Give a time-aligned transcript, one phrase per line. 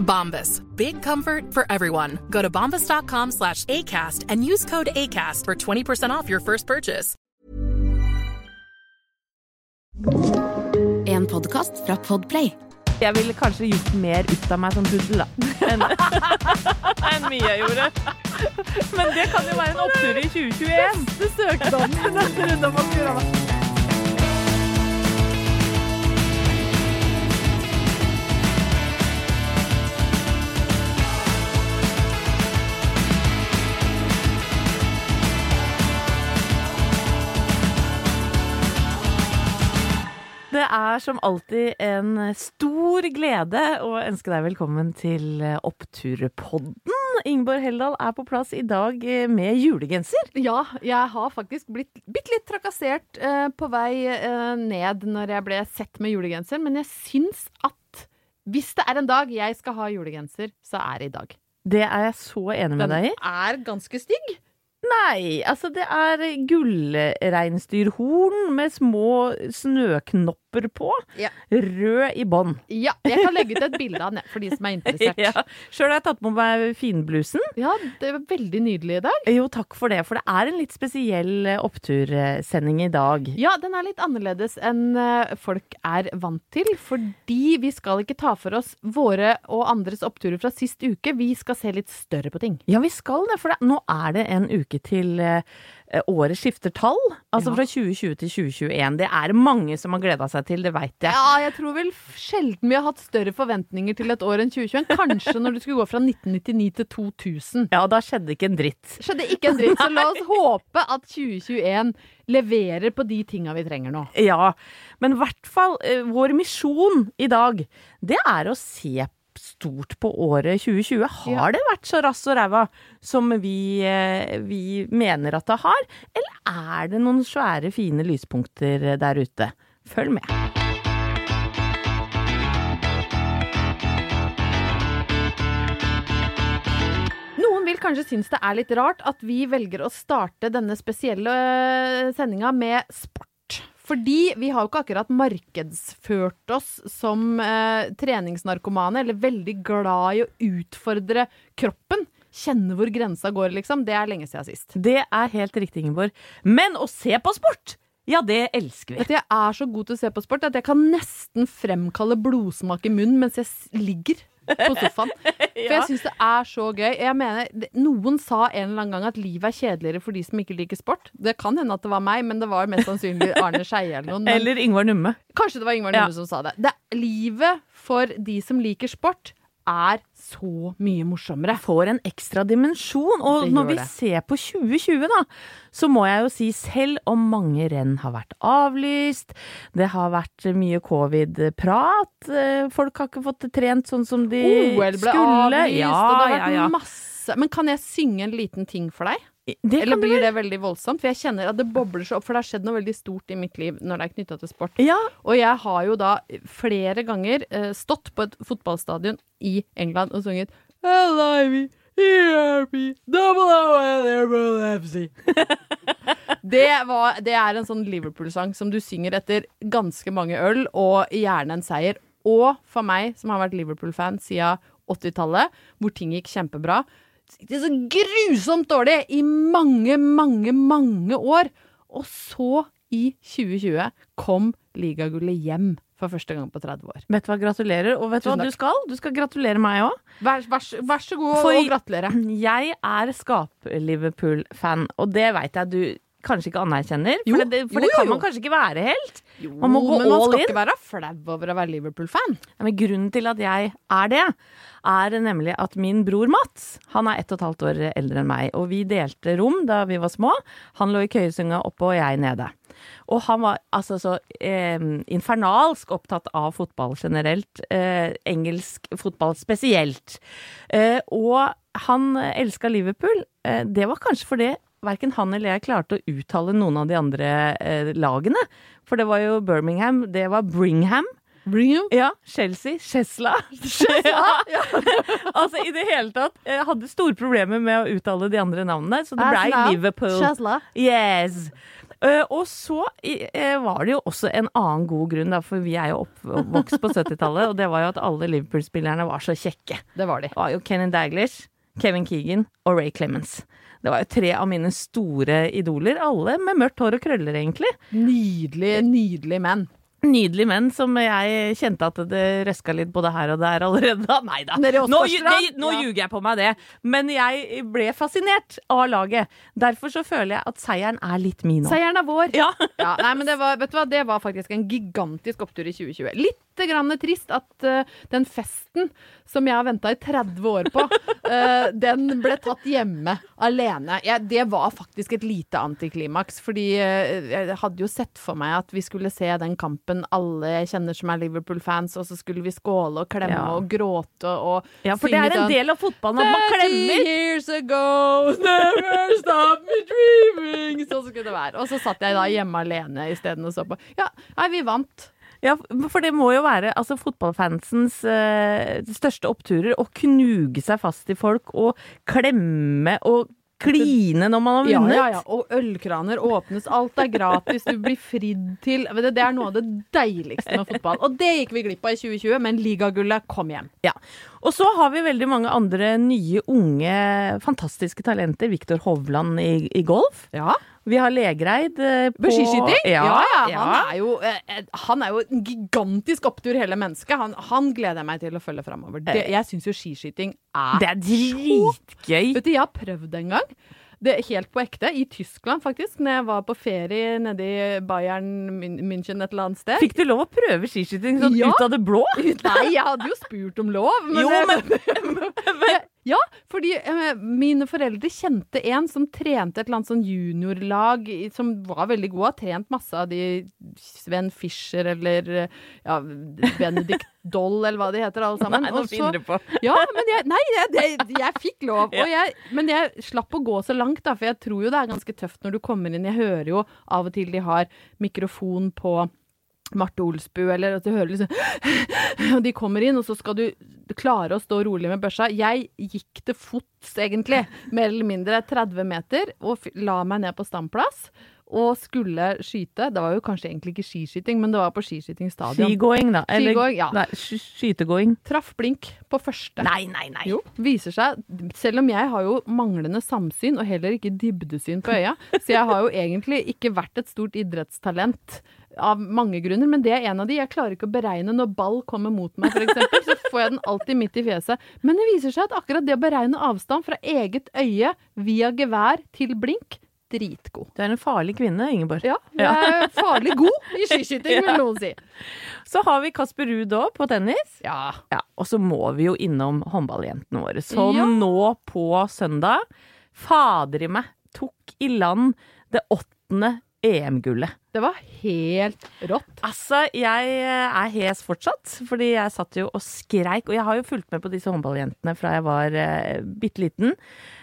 [0.00, 0.60] Bombas.
[0.76, 2.18] Big comfort for everyone.
[2.30, 7.14] Go to bombas.com slash ACAST and use code ACAST for 20% off your first purchase.
[11.06, 12.50] En podcast fra Podplay.
[13.00, 15.26] Jeg ville kanskje gjort mer ut av meg som puddel, da.
[15.72, 15.84] Enn
[17.10, 17.86] en mye jeg gjorde.
[18.96, 21.08] Men det kan jo være en opptur i 2021.
[21.22, 23.59] Det søknaden i neste runde på programmet.
[40.50, 46.74] Det er som alltid en stor glede å ønske deg velkommen til Oppturpodden.
[47.28, 48.98] Ingeborg Heldal er på plass i dag
[49.30, 50.32] med julegenser.
[50.34, 55.46] Ja, jeg har faktisk blitt bitte litt trakassert eh, på vei eh, ned når jeg
[55.46, 58.06] ble sett med julegenser, men jeg syns at
[58.50, 61.40] hvis det er en dag jeg skal ha julegenser, så er det i dag.
[61.70, 63.14] Det er jeg så enig med Den deg i.
[63.14, 64.30] Den er ganske stygg.
[64.90, 69.10] Nei, altså det er gullreinsdyrhorn med små
[69.54, 70.90] snøknopper på.
[71.20, 71.28] Ja.
[71.52, 72.56] Rød i bånn.
[72.74, 75.18] Ja, jeg kan legge ut et bilde av den for de som er interessert.
[75.30, 75.42] Ja.
[75.74, 77.42] Sjøl har jeg tatt på meg finblusen.
[77.60, 79.18] Ja, det var veldig nydelig i dag.
[79.30, 83.28] Jo, takk for det, for det er en litt spesiell eh, opptursending i dag.
[83.38, 88.16] Ja, den er litt annerledes enn eh, folk er vant til, fordi vi skal ikke
[88.18, 91.12] ta for oss våre og andres oppturer fra sist uke.
[91.20, 92.58] Vi skal se litt større på ting.
[92.70, 95.42] Ja, vi skal det, for det, nå er det en uke til eh,
[96.06, 96.98] året skifter tall.
[97.34, 97.56] Altså Ja.
[97.58, 98.96] fra 2020 til 2021.
[99.00, 101.10] Det er mange som har gleda seg til, det veit jeg.
[101.12, 104.86] Ja, jeg tror vel sjelden vi har hatt større forventninger til et år enn 2021.
[104.96, 107.68] Kanskje når du skulle gå fra 1999 til 2000.
[107.74, 108.96] Ja, da skjedde ikke en dritt.
[109.02, 111.94] Skjedde ikke en dritt, så la oss håpe at 2021
[112.30, 114.04] leverer på de tinga vi trenger nå.
[114.20, 114.52] Ja,
[115.02, 117.64] men i hvert fall eh, vår misjon i dag,
[118.00, 119.08] det er å se
[119.40, 121.06] stort på året 2020.
[121.24, 121.50] Har Ja.
[121.56, 122.68] det vært så rass og ræva
[123.00, 125.82] som vi, eh, vi mener at det har?
[126.14, 129.52] Eller er det noen svære, fine lyspunkter der ute?
[129.88, 130.60] Følg med.
[137.80, 141.32] Kanskje synes det er litt rart at vi velger å starte denne spesielle
[142.14, 143.29] sendinga med sport.
[143.90, 150.22] Fordi vi har jo ikke akkurat markedsført oss som eh, treningsnarkomane, eller veldig glad i
[150.22, 150.30] å
[150.60, 151.26] utfordre
[151.58, 152.06] kroppen.
[152.30, 153.82] Kjenne hvor grensa går, liksom.
[153.88, 154.78] Det er lenge siden sist.
[154.78, 156.14] Det er helt riktig, Ingeborg.
[156.46, 157.80] Men å se på sport!
[158.10, 159.04] Ja, det elsker vi.
[159.04, 162.16] At Jeg er så god til å se på sport at jeg kan nesten fremkalle
[162.18, 164.22] blodsmak i munnen mens jeg ligger
[164.58, 165.10] på sofaen.
[165.60, 166.88] For jeg syns det er så gøy.
[166.96, 170.40] Jeg mener, Noen sa en eller annen gang at livet er kjedeligere for de som
[170.40, 171.10] ikke liker sport.
[171.12, 174.08] Det kan hende at det var meg, men det var mest sannsynlig Arne Skeie eller
[174.14, 174.24] noen.
[174.24, 175.14] Men Eller Ingvar Numme.
[175.36, 176.06] kanskje det var Ingvar Ja.
[176.06, 176.54] Numme som sa det.
[176.56, 176.72] det.
[176.96, 179.34] Livet for de som liker sport,
[179.70, 181.56] er så mye morsommere.
[181.60, 183.22] får en ekstra dimensjon.
[183.22, 183.86] Og når vi det.
[183.90, 185.22] ser på 2020, da,
[185.72, 189.34] så må jeg jo si selv om mange renn har vært avlyst,
[189.78, 194.42] det har vært mye covid-prat, eh, folk har ikke fått trent sånn som de
[194.74, 195.64] OL ble skulle.
[195.64, 196.68] avlyst, ja, og det har vært ja, ja.
[196.72, 199.20] masse Men kan jeg synge en liten ting for deg?
[199.62, 201.02] Det Eller blir det veldig voldsomt?
[201.02, 203.32] For jeg kjenner at det bobler så opp, for det har skjedd noe veldig stort
[203.32, 204.80] i mitt liv når det er knytta til sport.
[204.82, 206.14] Ja, Og jeg har jo da
[206.48, 211.68] flere ganger uh, stått på et fotballstadion i England og sunget L-I-V,
[212.00, 215.10] ERP, double O, Liverpool FC.
[216.54, 221.12] det, var, det er en sånn Liverpool-sang som du synger etter ganske mange øl og
[221.12, 222.00] gjerne en seier.
[222.24, 224.60] Og for meg, som har vært Liverpool-fan siden
[224.90, 226.82] 80-tallet, hvor ting gikk kjempebra,
[227.38, 231.50] det er så grusomt dårlig i mange, mange, mange år.
[231.90, 237.02] Og så, i 2020, kom ligagullet hjem for første gang på 30 år.
[237.12, 237.96] vet du hva, gratulerer.
[238.00, 238.78] Og vet du hva du skal?
[238.88, 239.96] Du skal gratulere meg òg.
[240.24, 242.14] Vær, vær, vær så god For- og gratulerer.
[242.46, 245.82] Jeg er skap-Liverpool-fan, og det veit jeg du
[246.26, 247.20] kanskje ikke anerkjenner.
[247.24, 248.10] For Jo, det, for jo, det kan jo.
[248.14, 249.22] man kanskje ikke være helt.
[249.60, 250.44] Man må gå men man skal in.
[250.46, 252.36] ikke være flau over å være Liverpool-fan.
[252.58, 254.24] Ja, Men grunnen til at jeg er det,
[254.90, 258.28] er nemlig at min bror Mats, han er ett og et halvt år eldre enn
[258.30, 260.32] meg, og vi delte rom da vi var små.
[260.80, 262.48] Han lå i køyesunga oppe og jeg nede.
[263.12, 264.80] Og han var altså så eh,
[265.12, 270.18] infernalsk opptatt av fotball generelt, eh, engelsk fotball spesielt.
[270.72, 271.52] Eh, og
[271.86, 273.24] han elska Liverpool.
[273.44, 274.50] Eh, det var kanskje fordi
[274.86, 277.30] verken han eller jeg klarte å uttale noen av de andre
[277.60, 278.42] eh, lagene.
[278.88, 281.08] For det var jo Birmingham, det var Bringham.
[281.44, 281.88] Bringham?
[281.94, 282.78] Ja, Chelsea.
[282.78, 283.34] Chesla.
[284.04, 284.24] ja.
[285.34, 286.36] altså i det hele tatt.
[286.46, 290.16] Jeg hadde store problemer med å uttale de andre navnene, så det blei Liverpool.
[290.20, 290.60] Chesla.
[290.78, 291.48] Yes.
[292.00, 295.74] Uh, og så uh, var det jo også en annen god grunn, da, for vi
[295.76, 299.82] er jo oppvokst på 70-tallet, og det var jo at alle Liverpool-spillerne var så kjekke.
[300.00, 300.30] Det var de.
[300.32, 303.40] Det var jo Kenny Daglish, Kevin Keegan og Ray Clemens.
[303.80, 307.70] Det var jo tre av mine store idoler, alle med mørkt hår og krøller, egentlig.
[307.96, 309.68] Nydelige, nydelige menn.
[310.00, 314.16] Nydelige menn som jeg kjente at det røska litt både her og der allerede.
[314.30, 314.56] Nei da.
[314.56, 315.00] Nå,
[315.60, 316.54] nå ljuger jeg på meg det.
[316.88, 319.28] Men jeg ble fascinert av laget.
[319.60, 321.72] Derfor så føler jeg at seieren er litt min nå.
[321.72, 322.32] Seieren er vår.
[322.36, 322.48] Ja.
[322.80, 325.76] Ja, nei, men det var, vet du hva, det var faktisk en gigantisk opptur i
[325.76, 326.16] 2020.
[326.16, 328.90] Litt grann trist at uh, den festen
[329.30, 334.00] som jeg har venta i 30 år på, uh, den ble tatt hjemme alene.
[334.04, 338.56] Jeg, det var faktisk et lite antiklimaks, fordi uh, jeg hadde jo sett for meg
[338.58, 342.42] at vi skulle se den kampen alle jeg kjenner som er Liverpool-fans, og så skulle
[342.44, 343.46] vi skåle og klemme Ja.
[343.54, 347.06] og gråte og ja, for det er en sånn del av fotballen at man 30
[347.06, 350.82] years ago, never stop me dreaming.
[350.90, 351.60] Sånn skulle det være.
[351.62, 353.78] Og så satt jeg da hjemme alene isteden og så på.
[353.98, 355.10] Ja, nei, vi vant.
[355.44, 355.56] Ja,
[355.88, 361.16] for det må jo være altså, fotballfansens uh, største oppturer å knuge seg fast i
[361.18, 361.78] folk og
[362.08, 364.96] klemme og kline når man har vunnet.
[364.96, 365.18] ja, ja.
[365.18, 365.22] ja.
[365.28, 366.68] Og ølkraner åpnes.
[366.70, 367.66] Alt er gratis.
[367.66, 368.86] Du blir fridd til.
[368.88, 369.64] Det er noe av det
[369.94, 371.00] deiligste med fotball.
[371.04, 373.70] Og det gikk vi glipp av i 2020, men ligagullet kom hjem.
[373.86, 373.94] Ja.
[374.40, 376.96] Og så har vi veldig mange andre nye, unge,
[377.44, 378.48] fantastiske talenter.
[378.52, 380.28] Viktor Hovland i, i golf.
[380.36, 380.54] Ja.
[380.88, 382.78] Vi har Legreid eh, på skiskyting?
[382.88, 383.58] Ja, ja, ja.
[383.60, 387.18] Han, er jo, eh, eh, han er jo en gigantisk opptur, hele mennesket.
[387.20, 389.04] Han, han gleder jeg meg til å følge framover.
[389.20, 392.32] Jeg syns jo skiskyting er Det er dritgøy.
[392.38, 393.54] Vet du, jeg har prøvd det en gang.
[394.02, 394.88] Det er Helt på ekte.
[394.96, 395.98] I Tyskland, faktisk.
[396.00, 398.30] Når jeg var på ferie nede i Bayern
[398.88, 399.76] München et eller annet sted.
[399.82, 401.50] Fikk du lov å prøve skiskyting sånn Ja.
[401.52, 402.00] ut av det blå?
[402.16, 403.92] Nei, jeg hadde jo spurt om lov.
[404.08, 405.80] Men, Jo, men,
[406.10, 406.18] Ja,
[406.50, 411.86] fordi eh, mine foreldre kjente en som trente et eller annet sånn juniorlag som var
[411.92, 412.24] veldig god.
[412.30, 413.20] Har trent masse av de
[413.78, 416.00] Sven Fischer eller eh, ja,
[416.58, 418.64] Benedict Doll eller hva de heter alle sammen.
[418.64, 419.36] Nei, nå finner du på.
[419.66, 421.94] Ja, men jeg, nei, jeg, jeg, jeg fikk lov.
[422.10, 424.88] Jeg, men jeg slapp å gå så langt, da, for jeg tror jo det er
[424.90, 426.08] ganske tøft når du kommer inn.
[426.08, 427.68] Jeg hører jo av og til de har
[428.02, 428.94] mikrofon på
[429.78, 431.30] Marte Olsbu, eller at du hører liksom
[432.36, 433.44] Og de kommer inn, og så skal du
[433.98, 435.30] klare å stå rolig med børsa.
[435.32, 437.42] Jeg gikk til fots, egentlig,
[437.74, 441.08] mer eller mindre 30 meter, og la meg ned på standplass.
[441.50, 442.92] Og skulle skyte.
[442.94, 445.66] Det var jo kanskje egentlig ikke skiskyting, men det var på skiskytingstadion.
[445.66, 446.20] Skigåing, da.
[446.30, 446.86] Eller Skigåing, ja.
[446.94, 448.12] nei, skytegåing.
[448.28, 449.64] Traff blink på første.
[449.66, 450.28] Nei, nei, nei.
[450.30, 451.18] Jo, viser seg,
[451.58, 455.66] selv om jeg har jo manglende samsyn og heller ikke dybdesyn på øya, så jeg
[455.72, 458.38] har jo egentlig ikke vært et stort idrettstalent
[458.78, 460.36] av mange grunner, men det er en av de.
[460.38, 463.62] Jeg klarer ikke å beregne når ball kommer mot meg, f.eks., så får jeg den
[463.66, 464.60] alltid midt i fjeset.
[464.86, 469.02] Men det viser seg at akkurat det å beregne avstand fra eget øye via gevær
[469.16, 470.66] til blink, dritgod.
[470.74, 472.02] Du er en farlig kvinne, Ingeborg.
[472.02, 474.88] Ja, jeg er farlig god i skiskyting, vil noen si.
[475.70, 477.60] Så har vi Kasper Ruud òg, på tennis.
[477.62, 477.92] Ja.
[478.10, 481.06] Ja, og så må vi jo innom håndballjentene våre, som Ja.
[481.06, 482.66] nå på søndag,
[483.14, 485.34] fader i meg, tok i land
[485.70, 486.56] det åttende
[486.86, 487.58] EM-gullet.
[487.70, 489.42] Det var helt rått.
[489.46, 493.50] Altså, jeg er hes fortsatt, fordi jeg satt jo og skreik.
[493.50, 496.96] Og jeg har jo fulgt med på disse håndballjentene fra jeg var eh, bitte liten.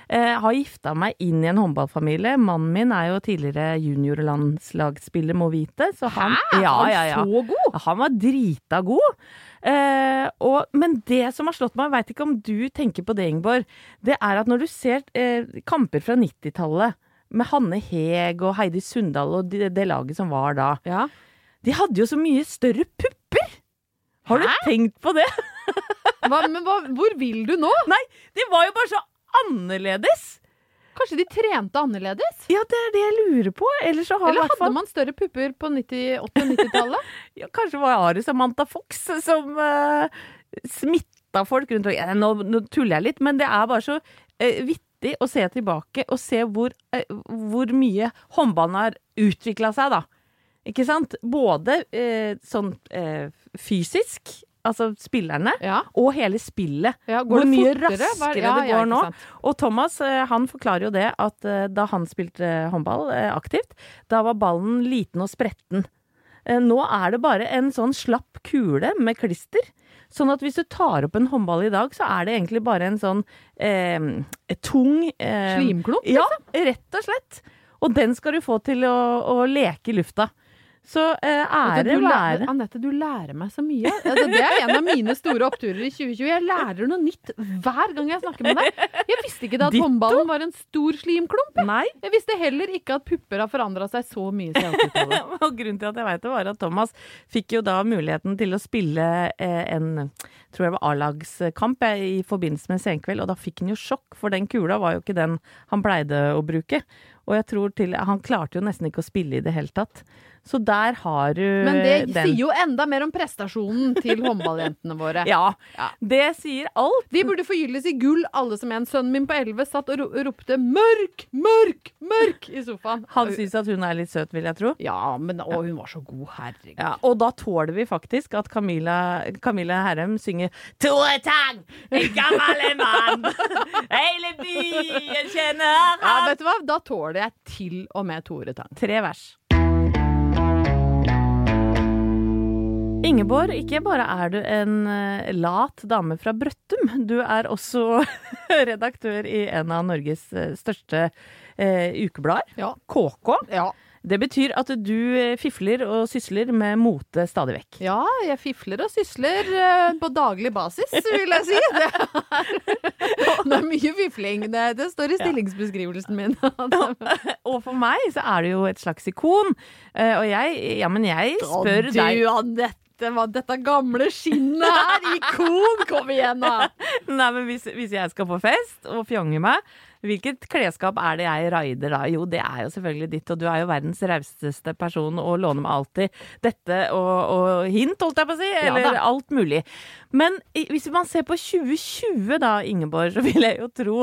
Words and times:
Eh, 0.10 0.34
har 0.42 0.56
gifta 0.58 0.94
meg 0.98 1.16
inn 1.24 1.46
i 1.46 1.52
en 1.52 1.62
håndballfamilie. 1.62 2.34
Mannen 2.42 2.74
min 2.76 2.92
er 2.96 3.12
jo 3.14 3.22
tidligere 3.24 3.78
juniorlandslagsspiller, 3.84 5.38
må 5.38 5.52
vite. 5.54 5.92
Så 5.96 6.10
han, 6.18 6.36
Hæ? 6.36 6.62
Ja, 6.66 6.76
Var 6.82 6.92
ja, 6.92 7.06
ja. 7.14 7.24
så 7.24 7.46
god? 7.54 7.80
Han 7.88 8.02
var 8.04 8.20
drita 8.28 8.82
god. 8.88 9.26
Eh, 9.68 10.28
og, 10.44 10.64
men 10.74 11.02
det 11.08 11.26
som 11.36 11.50
har 11.50 11.58
slått 11.58 11.78
meg, 11.80 11.94
veit 11.94 12.12
ikke 12.12 12.28
om 12.28 12.38
du 12.42 12.70
tenker 12.74 13.06
på 13.08 13.16
det, 13.18 13.30
Ingeborg, 13.32 13.68
det 14.06 14.18
er 14.18 14.42
at 14.42 14.50
når 14.50 14.64
du 14.66 14.70
ser 14.72 15.06
eh, 15.18 15.46
kamper 15.68 16.04
fra 16.04 16.18
90-tallet 16.20 16.98
med 17.32 17.50
Hanne 17.52 17.80
Heg 17.84 18.42
og 18.46 18.56
Heidi 18.60 18.82
Sundal 18.84 19.34
og 19.40 19.50
det, 19.52 19.72
det 19.76 19.88
laget 19.90 20.18
som 20.20 20.30
var 20.34 20.56
da, 20.58 20.70
Ja. 20.88 21.06
de 21.66 21.76
hadde 21.76 22.00
jo 22.00 22.08
så 22.10 22.18
mye 22.20 22.46
større 22.48 22.86
pupper! 22.98 23.58
Har 24.28 24.42
du 24.44 24.48
tenkt 24.66 24.98
på 25.04 25.14
det? 25.16 25.28
Hva, 26.28 26.42
men 26.52 26.60
hva, 26.66 26.82
hvor 26.92 27.14
vil 27.20 27.46
du 27.48 27.54
nå? 27.60 27.70
Nei, 27.88 28.00
de 28.36 28.44
var 28.52 28.66
jo 28.68 28.74
bare 28.76 28.90
så 28.92 29.00
annerledes! 29.46 30.26
Kanskje 30.98 31.20
de 31.20 31.26
trente 31.30 31.78
annerledes? 31.80 32.48
Ja, 32.50 32.64
det 32.68 32.78
er 32.88 32.92
det 32.96 33.02
jeg 33.04 33.16
lurer 33.20 33.52
på. 33.56 33.68
Eller, 33.86 34.04
så 34.08 34.18
har 34.18 34.32
Eller 34.34 34.50
hadde 34.50 34.72
man 34.74 34.88
større 34.90 35.14
pupper 35.14 35.54
på 35.54 35.70
90 35.70 36.18
80- 36.24 36.24
og 36.26 36.42
90-tallet? 36.52 37.12
ja, 37.44 37.48
Kanskje 37.54 37.82
var 37.84 38.18
det 38.18 38.24
Samantha 38.26 38.66
Fox 38.66 39.04
som 39.24 39.52
uh, 39.62 40.08
smitta 40.74 41.44
folk 41.46 41.70
rundt 41.72 41.86
omkring. 41.86 42.02
Eh, 42.02 42.16
Nå, 42.18 42.32
nå 42.50 42.64
tuller 42.74 42.98
jeg 42.98 43.08
litt, 43.12 43.22
men 43.24 43.38
det 43.40 43.46
er 43.46 43.70
bare 43.70 43.86
så 43.86 44.00
eh, 44.42 44.64
vittig 44.98 45.16
å 45.22 45.28
se 45.30 45.46
tilbake 45.54 46.06
og 46.10 46.20
se 46.20 46.44
hvor, 46.46 46.72
eh, 46.94 47.04
hvor 47.28 47.68
mye 47.74 48.12
håndballen 48.36 48.76
har 48.76 48.96
utvikla 49.18 49.74
seg, 49.74 49.92
da. 49.92 50.04
Ikke 50.68 50.86
sant? 50.86 51.16
Både 51.24 51.84
eh, 51.94 52.36
sånn 52.44 52.74
eh, 52.92 53.30
fysisk, 53.58 54.44
altså 54.68 54.90
spillerne, 55.00 55.54
Ja. 55.64 55.84
og 55.96 56.14
hele 56.14 56.38
spillet. 56.38 56.96
Ja, 57.08 57.22
Hvor 57.24 57.40
det 57.40 57.48
mye 57.48 57.74
fortere? 57.74 57.98
Raskere 57.98 58.42
ja, 58.44 58.56
det 58.60 58.74
går 58.74 58.86
nå. 58.92 59.02
Og 59.44 59.58
Thomas 59.58 60.02
eh, 60.02 60.26
han 60.28 60.48
forklarer 60.48 60.84
jo 60.84 60.92
det 60.92 61.14
at 61.18 61.46
eh, 61.46 61.68
da 61.72 61.86
han 61.88 62.06
spilte 62.06 62.70
håndball 62.74 63.10
aktivt, 63.32 63.74
da 64.10 64.24
var 64.24 64.34
ballen 64.36 64.84
liten 64.84 65.22
og 65.24 65.30
spretten. 65.32 65.86
Nå 66.48 66.78
er 66.88 67.12
det 67.12 67.18
bare 67.20 67.44
en 67.52 67.72
sånn 67.76 67.92
slapp 67.92 68.38
kule 68.48 68.94
med 69.04 69.18
klister. 69.20 69.60
Sånn 70.14 70.32
at 70.32 70.44
hvis 70.44 70.56
du 70.60 70.64
tar 70.72 71.06
opp 71.08 71.18
en 71.20 71.28
håndball 71.32 71.66
i 71.68 71.74
dag, 71.74 71.94
så 71.96 72.08
er 72.08 72.28
det 72.28 72.38
egentlig 72.38 72.64
bare 72.66 72.88
en 72.88 73.00
sånn 73.02 73.24
eh, 73.60 74.00
tung 74.64 75.10
eh, 75.10 75.56
Slimklump, 75.58 76.08
Ja, 76.08 76.26
rett 76.56 77.00
og 77.00 77.08
slett. 77.08 77.42
Og 77.84 77.94
den 77.94 78.16
skal 78.18 78.38
du 78.38 78.42
få 78.42 78.58
til 78.66 78.86
å, 78.88 78.98
å 79.36 79.46
leke 79.50 79.92
i 79.92 79.98
lufta. 80.00 80.30
Så 80.88 81.02
eh, 81.20 81.44
ære 81.44 81.98
være 82.00 82.46
Anette, 82.48 82.80
du 82.80 82.88
lærer 82.96 83.36
meg 83.36 83.50
så 83.52 83.64
mye. 83.66 83.92
Det 84.06 84.40
er 84.40 84.62
en 84.64 84.72
av 84.78 84.86
mine 84.86 85.16
store 85.20 85.50
oppturer 85.50 85.82
i 85.84 85.90
2020. 85.92 86.30
Jeg 86.30 86.46
lærer 86.46 86.88
noe 86.88 87.02
nytt 87.02 87.34
hver 87.36 87.92
gang 87.98 88.14
jeg 88.14 88.22
snakker 88.24 88.48
med 88.48 88.62
deg. 88.62 88.80
Jeg 89.12 89.20
visste 89.26 89.50
ikke 89.50 89.60
det 89.60 89.68
at 89.68 89.76
Ditto. 89.76 89.84
håndballen 89.84 90.30
var 90.32 90.46
en 90.46 90.54
stor 90.56 91.00
slimklump. 91.02 91.60
Nei. 91.68 91.84
Jeg 92.06 92.14
visste 92.16 92.38
heller 92.40 92.72
ikke 92.80 93.02
at 93.02 93.08
pupper 93.10 93.44
har 93.44 93.52
forandra 93.52 93.90
seg 93.92 94.08
så 94.08 94.30
mye 94.32 94.56
siden 94.56 94.80
80-tallet. 94.86 95.36
Og 95.42 95.60
grunnen 95.60 95.82
til 95.82 95.92
at 95.92 96.00
jeg 96.00 96.08
veit 96.08 96.24
det, 96.24 96.32
var 96.38 96.52
at 96.54 96.62
Thomas 96.64 96.96
fikk 97.36 97.58
jo 97.58 97.64
da 97.68 97.82
muligheten 97.84 98.40
til 98.40 98.56
å 98.56 98.62
spille 98.64 99.10
eh, 99.36 99.64
en 99.76 100.08
tror 100.56 100.70
jeg 100.70 100.76
var 100.78 100.86
A-lagskamp 100.88 101.84
i 101.92 102.22
forbindelse 102.26 102.72
med 102.72 102.82
Senkveld, 102.82 103.22
og 103.22 103.28
da 103.30 103.36
fikk 103.38 103.62
han 103.62 103.74
jo 103.74 103.78
sjokk, 103.78 104.16
for 104.18 104.34
den 104.34 104.48
kula 104.50 104.80
var 104.82 104.96
jo 104.96 105.04
ikke 105.04 105.18
den 105.18 105.36
han 105.74 105.84
pleide 105.86 106.22
å 106.34 106.42
bruke. 106.48 106.80
Og 107.28 107.36
jeg 107.36 107.48
tror 107.52 107.74
til 107.76 107.92
Han 108.08 108.22
klarte 108.24 108.58
jo 108.58 108.64
nesten 108.64 108.88
ikke 108.88 109.04
å 109.04 109.06
spille 109.06 109.38
i 109.38 109.44
det 109.44 109.52
hele 109.52 109.74
tatt. 109.76 110.06
Så 110.48 110.60
der 110.64 110.96
har 111.04 111.34
du 111.38 111.44
Men 111.68 111.82
det 111.84 111.96
den. 112.14 112.30
sier 112.32 112.40
jo 112.40 112.50
enda 112.64 112.86
mer 112.88 113.04
om 113.04 113.12
prestasjonen 113.12 113.96
til 114.02 114.22
håndballjentene 114.24 114.96
våre. 115.00 115.26
Ja, 115.28 115.54
Ja. 115.78 115.90
det 116.02 116.24
sier 116.40 116.68
alt. 116.80 117.08
De 117.14 117.24
burde 117.28 117.44
forgylles 117.48 117.86
i 117.86 117.94
gull, 118.00 118.24
alle 118.34 118.58
som 118.58 118.72
en. 118.72 118.86
Sønnen 118.88 119.12
min 119.12 119.28
på 119.28 119.36
11 119.38 119.66
satt 119.68 119.90
og 119.94 120.00
ropte 120.26 120.58
'mørk, 120.58 121.28
mørk, 121.34 121.92
mørk' 122.02 122.50
i 122.50 122.64
sofaen. 122.64 123.06
Han 123.14 123.34
syns 123.36 123.56
at 123.56 123.68
hun 123.68 123.84
er 123.84 123.94
litt 124.00 124.10
søt, 124.10 124.32
vil 124.34 124.44
jeg 124.48 124.56
tro. 124.58 124.74
Ja, 124.80 125.18
men 125.18 125.40
å, 125.44 125.62
hun 125.62 125.76
var 125.78 125.88
så 125.92 126.02
god, 126.06 126.28
herregud. 126.38 126.78
Ja, 126.80 126.96
og 127.04 127.18
da 127.20 127.32
tåler 127.32 127.74
vi 127.76 127.86
faktisk 127.86 128.34
at 128.40 128.50
Camilla, 128.50 129.24
Camilla 129.42 129.82
Herrem 129.86 130.18
synger 130.18 130.50
Tore 130.80 131.20
Tang, 131.24 131.62
en 131.92 132.08
gammel 132.16 132.78
mann, 132.80 133.26
hele 133.92 134.34
byen 134.42 135.30
kjenner 135.34 135.74
han. 135.74 136.00
Ja, 136.02 136.16
vet 136.30 136.40
du 136.40 136.46
hva? 136.48 136.56
Da 136.68 136.80
tåler 136.80 137.20
jeg 137.26 137.34
til 137.58 137.78
og 137.96 138.06
med 138.10 138.24
Tore 138.28 138.54
Tang. 138.58 138.70
Tre 138.78 139.02
vers. 139.06 139.26
Ingeborg, 143.08 143.54
ikke 143.56 143.80
bare 143.86 144.04
er 144.20 144.32
du 144.34 144.38
en 144.44 144.74
eh, 144.92 145.30
lat 145.38 145.80
dame 145.88 146.18
fra 146.20 146.34
Brøttum, 146.36 146.90
du 147.08 147.22
er 147.24 147.48
også 147.48 148.02
redaktør 148.68 149.24
i 149.30 149.46
en 149.48 149.72
av 149.72 149.86
Norges 149.88 150.26
eh, 150.36 150.56
største 150.60 151.06
eh, 151.56 151.94
ukeblader, 152.04 152.52
Ja. 152.60 152.74
KK. 152.92 153.38
Ja. 153.54 153.70
Det 154.08 154.20
betyr 154.22 154.52
at 154.60 154.70
du 154.84 154.92
eh, 155.20 155.34
fifler 155.40 155.82
og 155.88 156.06
sysler 156.12 156.52
med 156.56 156.78
mote 156.80 157.24
stadig 157.32 157.56
vekk. 157.62 157.80
ja, 157.84 157.98
jeg 158.28 158.40
fifler 158.44 158.84
og 158.86 158.92
sysler 158.92 159.50
på 160.00 160.10
daglig 160.16 160.52
basis, 160.56 160.92
vil 161.08 161.32
jeg 161.38 161.48
si. 161.48 161.62
Det 161.78 161.88
er, 161.88 162.52
det 163.48 163.58
er 163.62 163.66
mye 163.68 163.94
fifling. 164.02 164.46
Det, 164.52 164.66
det 164.80 164.90
står 164.94 165.16
i 165.16 165.20
stillingsbeskrivelsen 165.22 166.16
min. 166.20 166.36
Og 167.52 167.62
for 167.64 167.72
meg 167.76 168.04
så 168.16 168.24
er 168.36 168.44
du 168.48 168.52
jo 168.52 168.66
et 168.70 168.80
slags 168.84 169.08
ikon. 169.12 169.56
Og 169.96 170.26
jeg, 170.28 170.60
ja, 170.84 170.92
men 170.92 171.08
jeg 171.08 171.40
spør 171.44 171.90
deg 171.92 172.22
Du, 172.22 172.28
Anette, 172.32 172.70
hva 173.14 173.28
dette 173.30 173.60
gamle 173.64 174.10
skinnet 174.14 174.66
her! 174.66 175.10
Ikon! 175.18 175.84
Kom 175.90 176.10
igjen, 176.14 176.42
da! 176.42 176.70
Nei, 177.20 177.30
men 177.36 177.46
hvis, 177.50 177.68
hvis 177.78 177.94
jeg 177.96 178.14
skal 178.14 178.30
på 178.30 178.40
fest 178.44 178.90
og 178.90 179.06
fjonge 179.10 179.42
meg, 179.44 179.62
hvilket 180.06 180.46
klesskap 180.52 180.98
er 181.02 181.18
det 181.20 181.26
jeg 181.26 181.52
raider 181.54 181.94
da? 181.94 182.02
Jo, 182.12 182.26
det 182.30 182.42
er 182.44 182.64
jo 182.66 182.72
selvfølgelig 182.74 183.10
ditt, 183.16 183.34
og 183.34 183.42
du 183.42 183.48
er 183.50 183.62
jo 183.64 183.70
verdens 183.70 184.02
rauseste 184.12 184.74
person 184.78 185.20
og 185.22 185.40
låner 185.42 185.66
meg 185.66 185.74
alltid 185.74 186.24
dette 186.46 186.80
og, 186.96 187.14
og 187.34 187.70
hint, 187.74 187.98
holdt 188.04 188.22
jeg 188.22 188.30
på 188.30 188.38
å 188.38 188.40
si, 188.42 188.52
eller 188.62 188.88
ja, 188.88 188.96
alt 189.08 189.34
mulig. 189.34 189.64
Men 190.16 190.38
hvis 190.54 190.90
man 190.94 191.10
ser 191.10 191.26
på 191.28 191.38
2020 191.40 192.42
da, 192.44 192.58
Ingeborg, 192.68 193.16
så 193.16 193.26
vil 193.26 193.48
jeg 193.48 193.62
jo 193.62 193.70
tro 193.82 194.00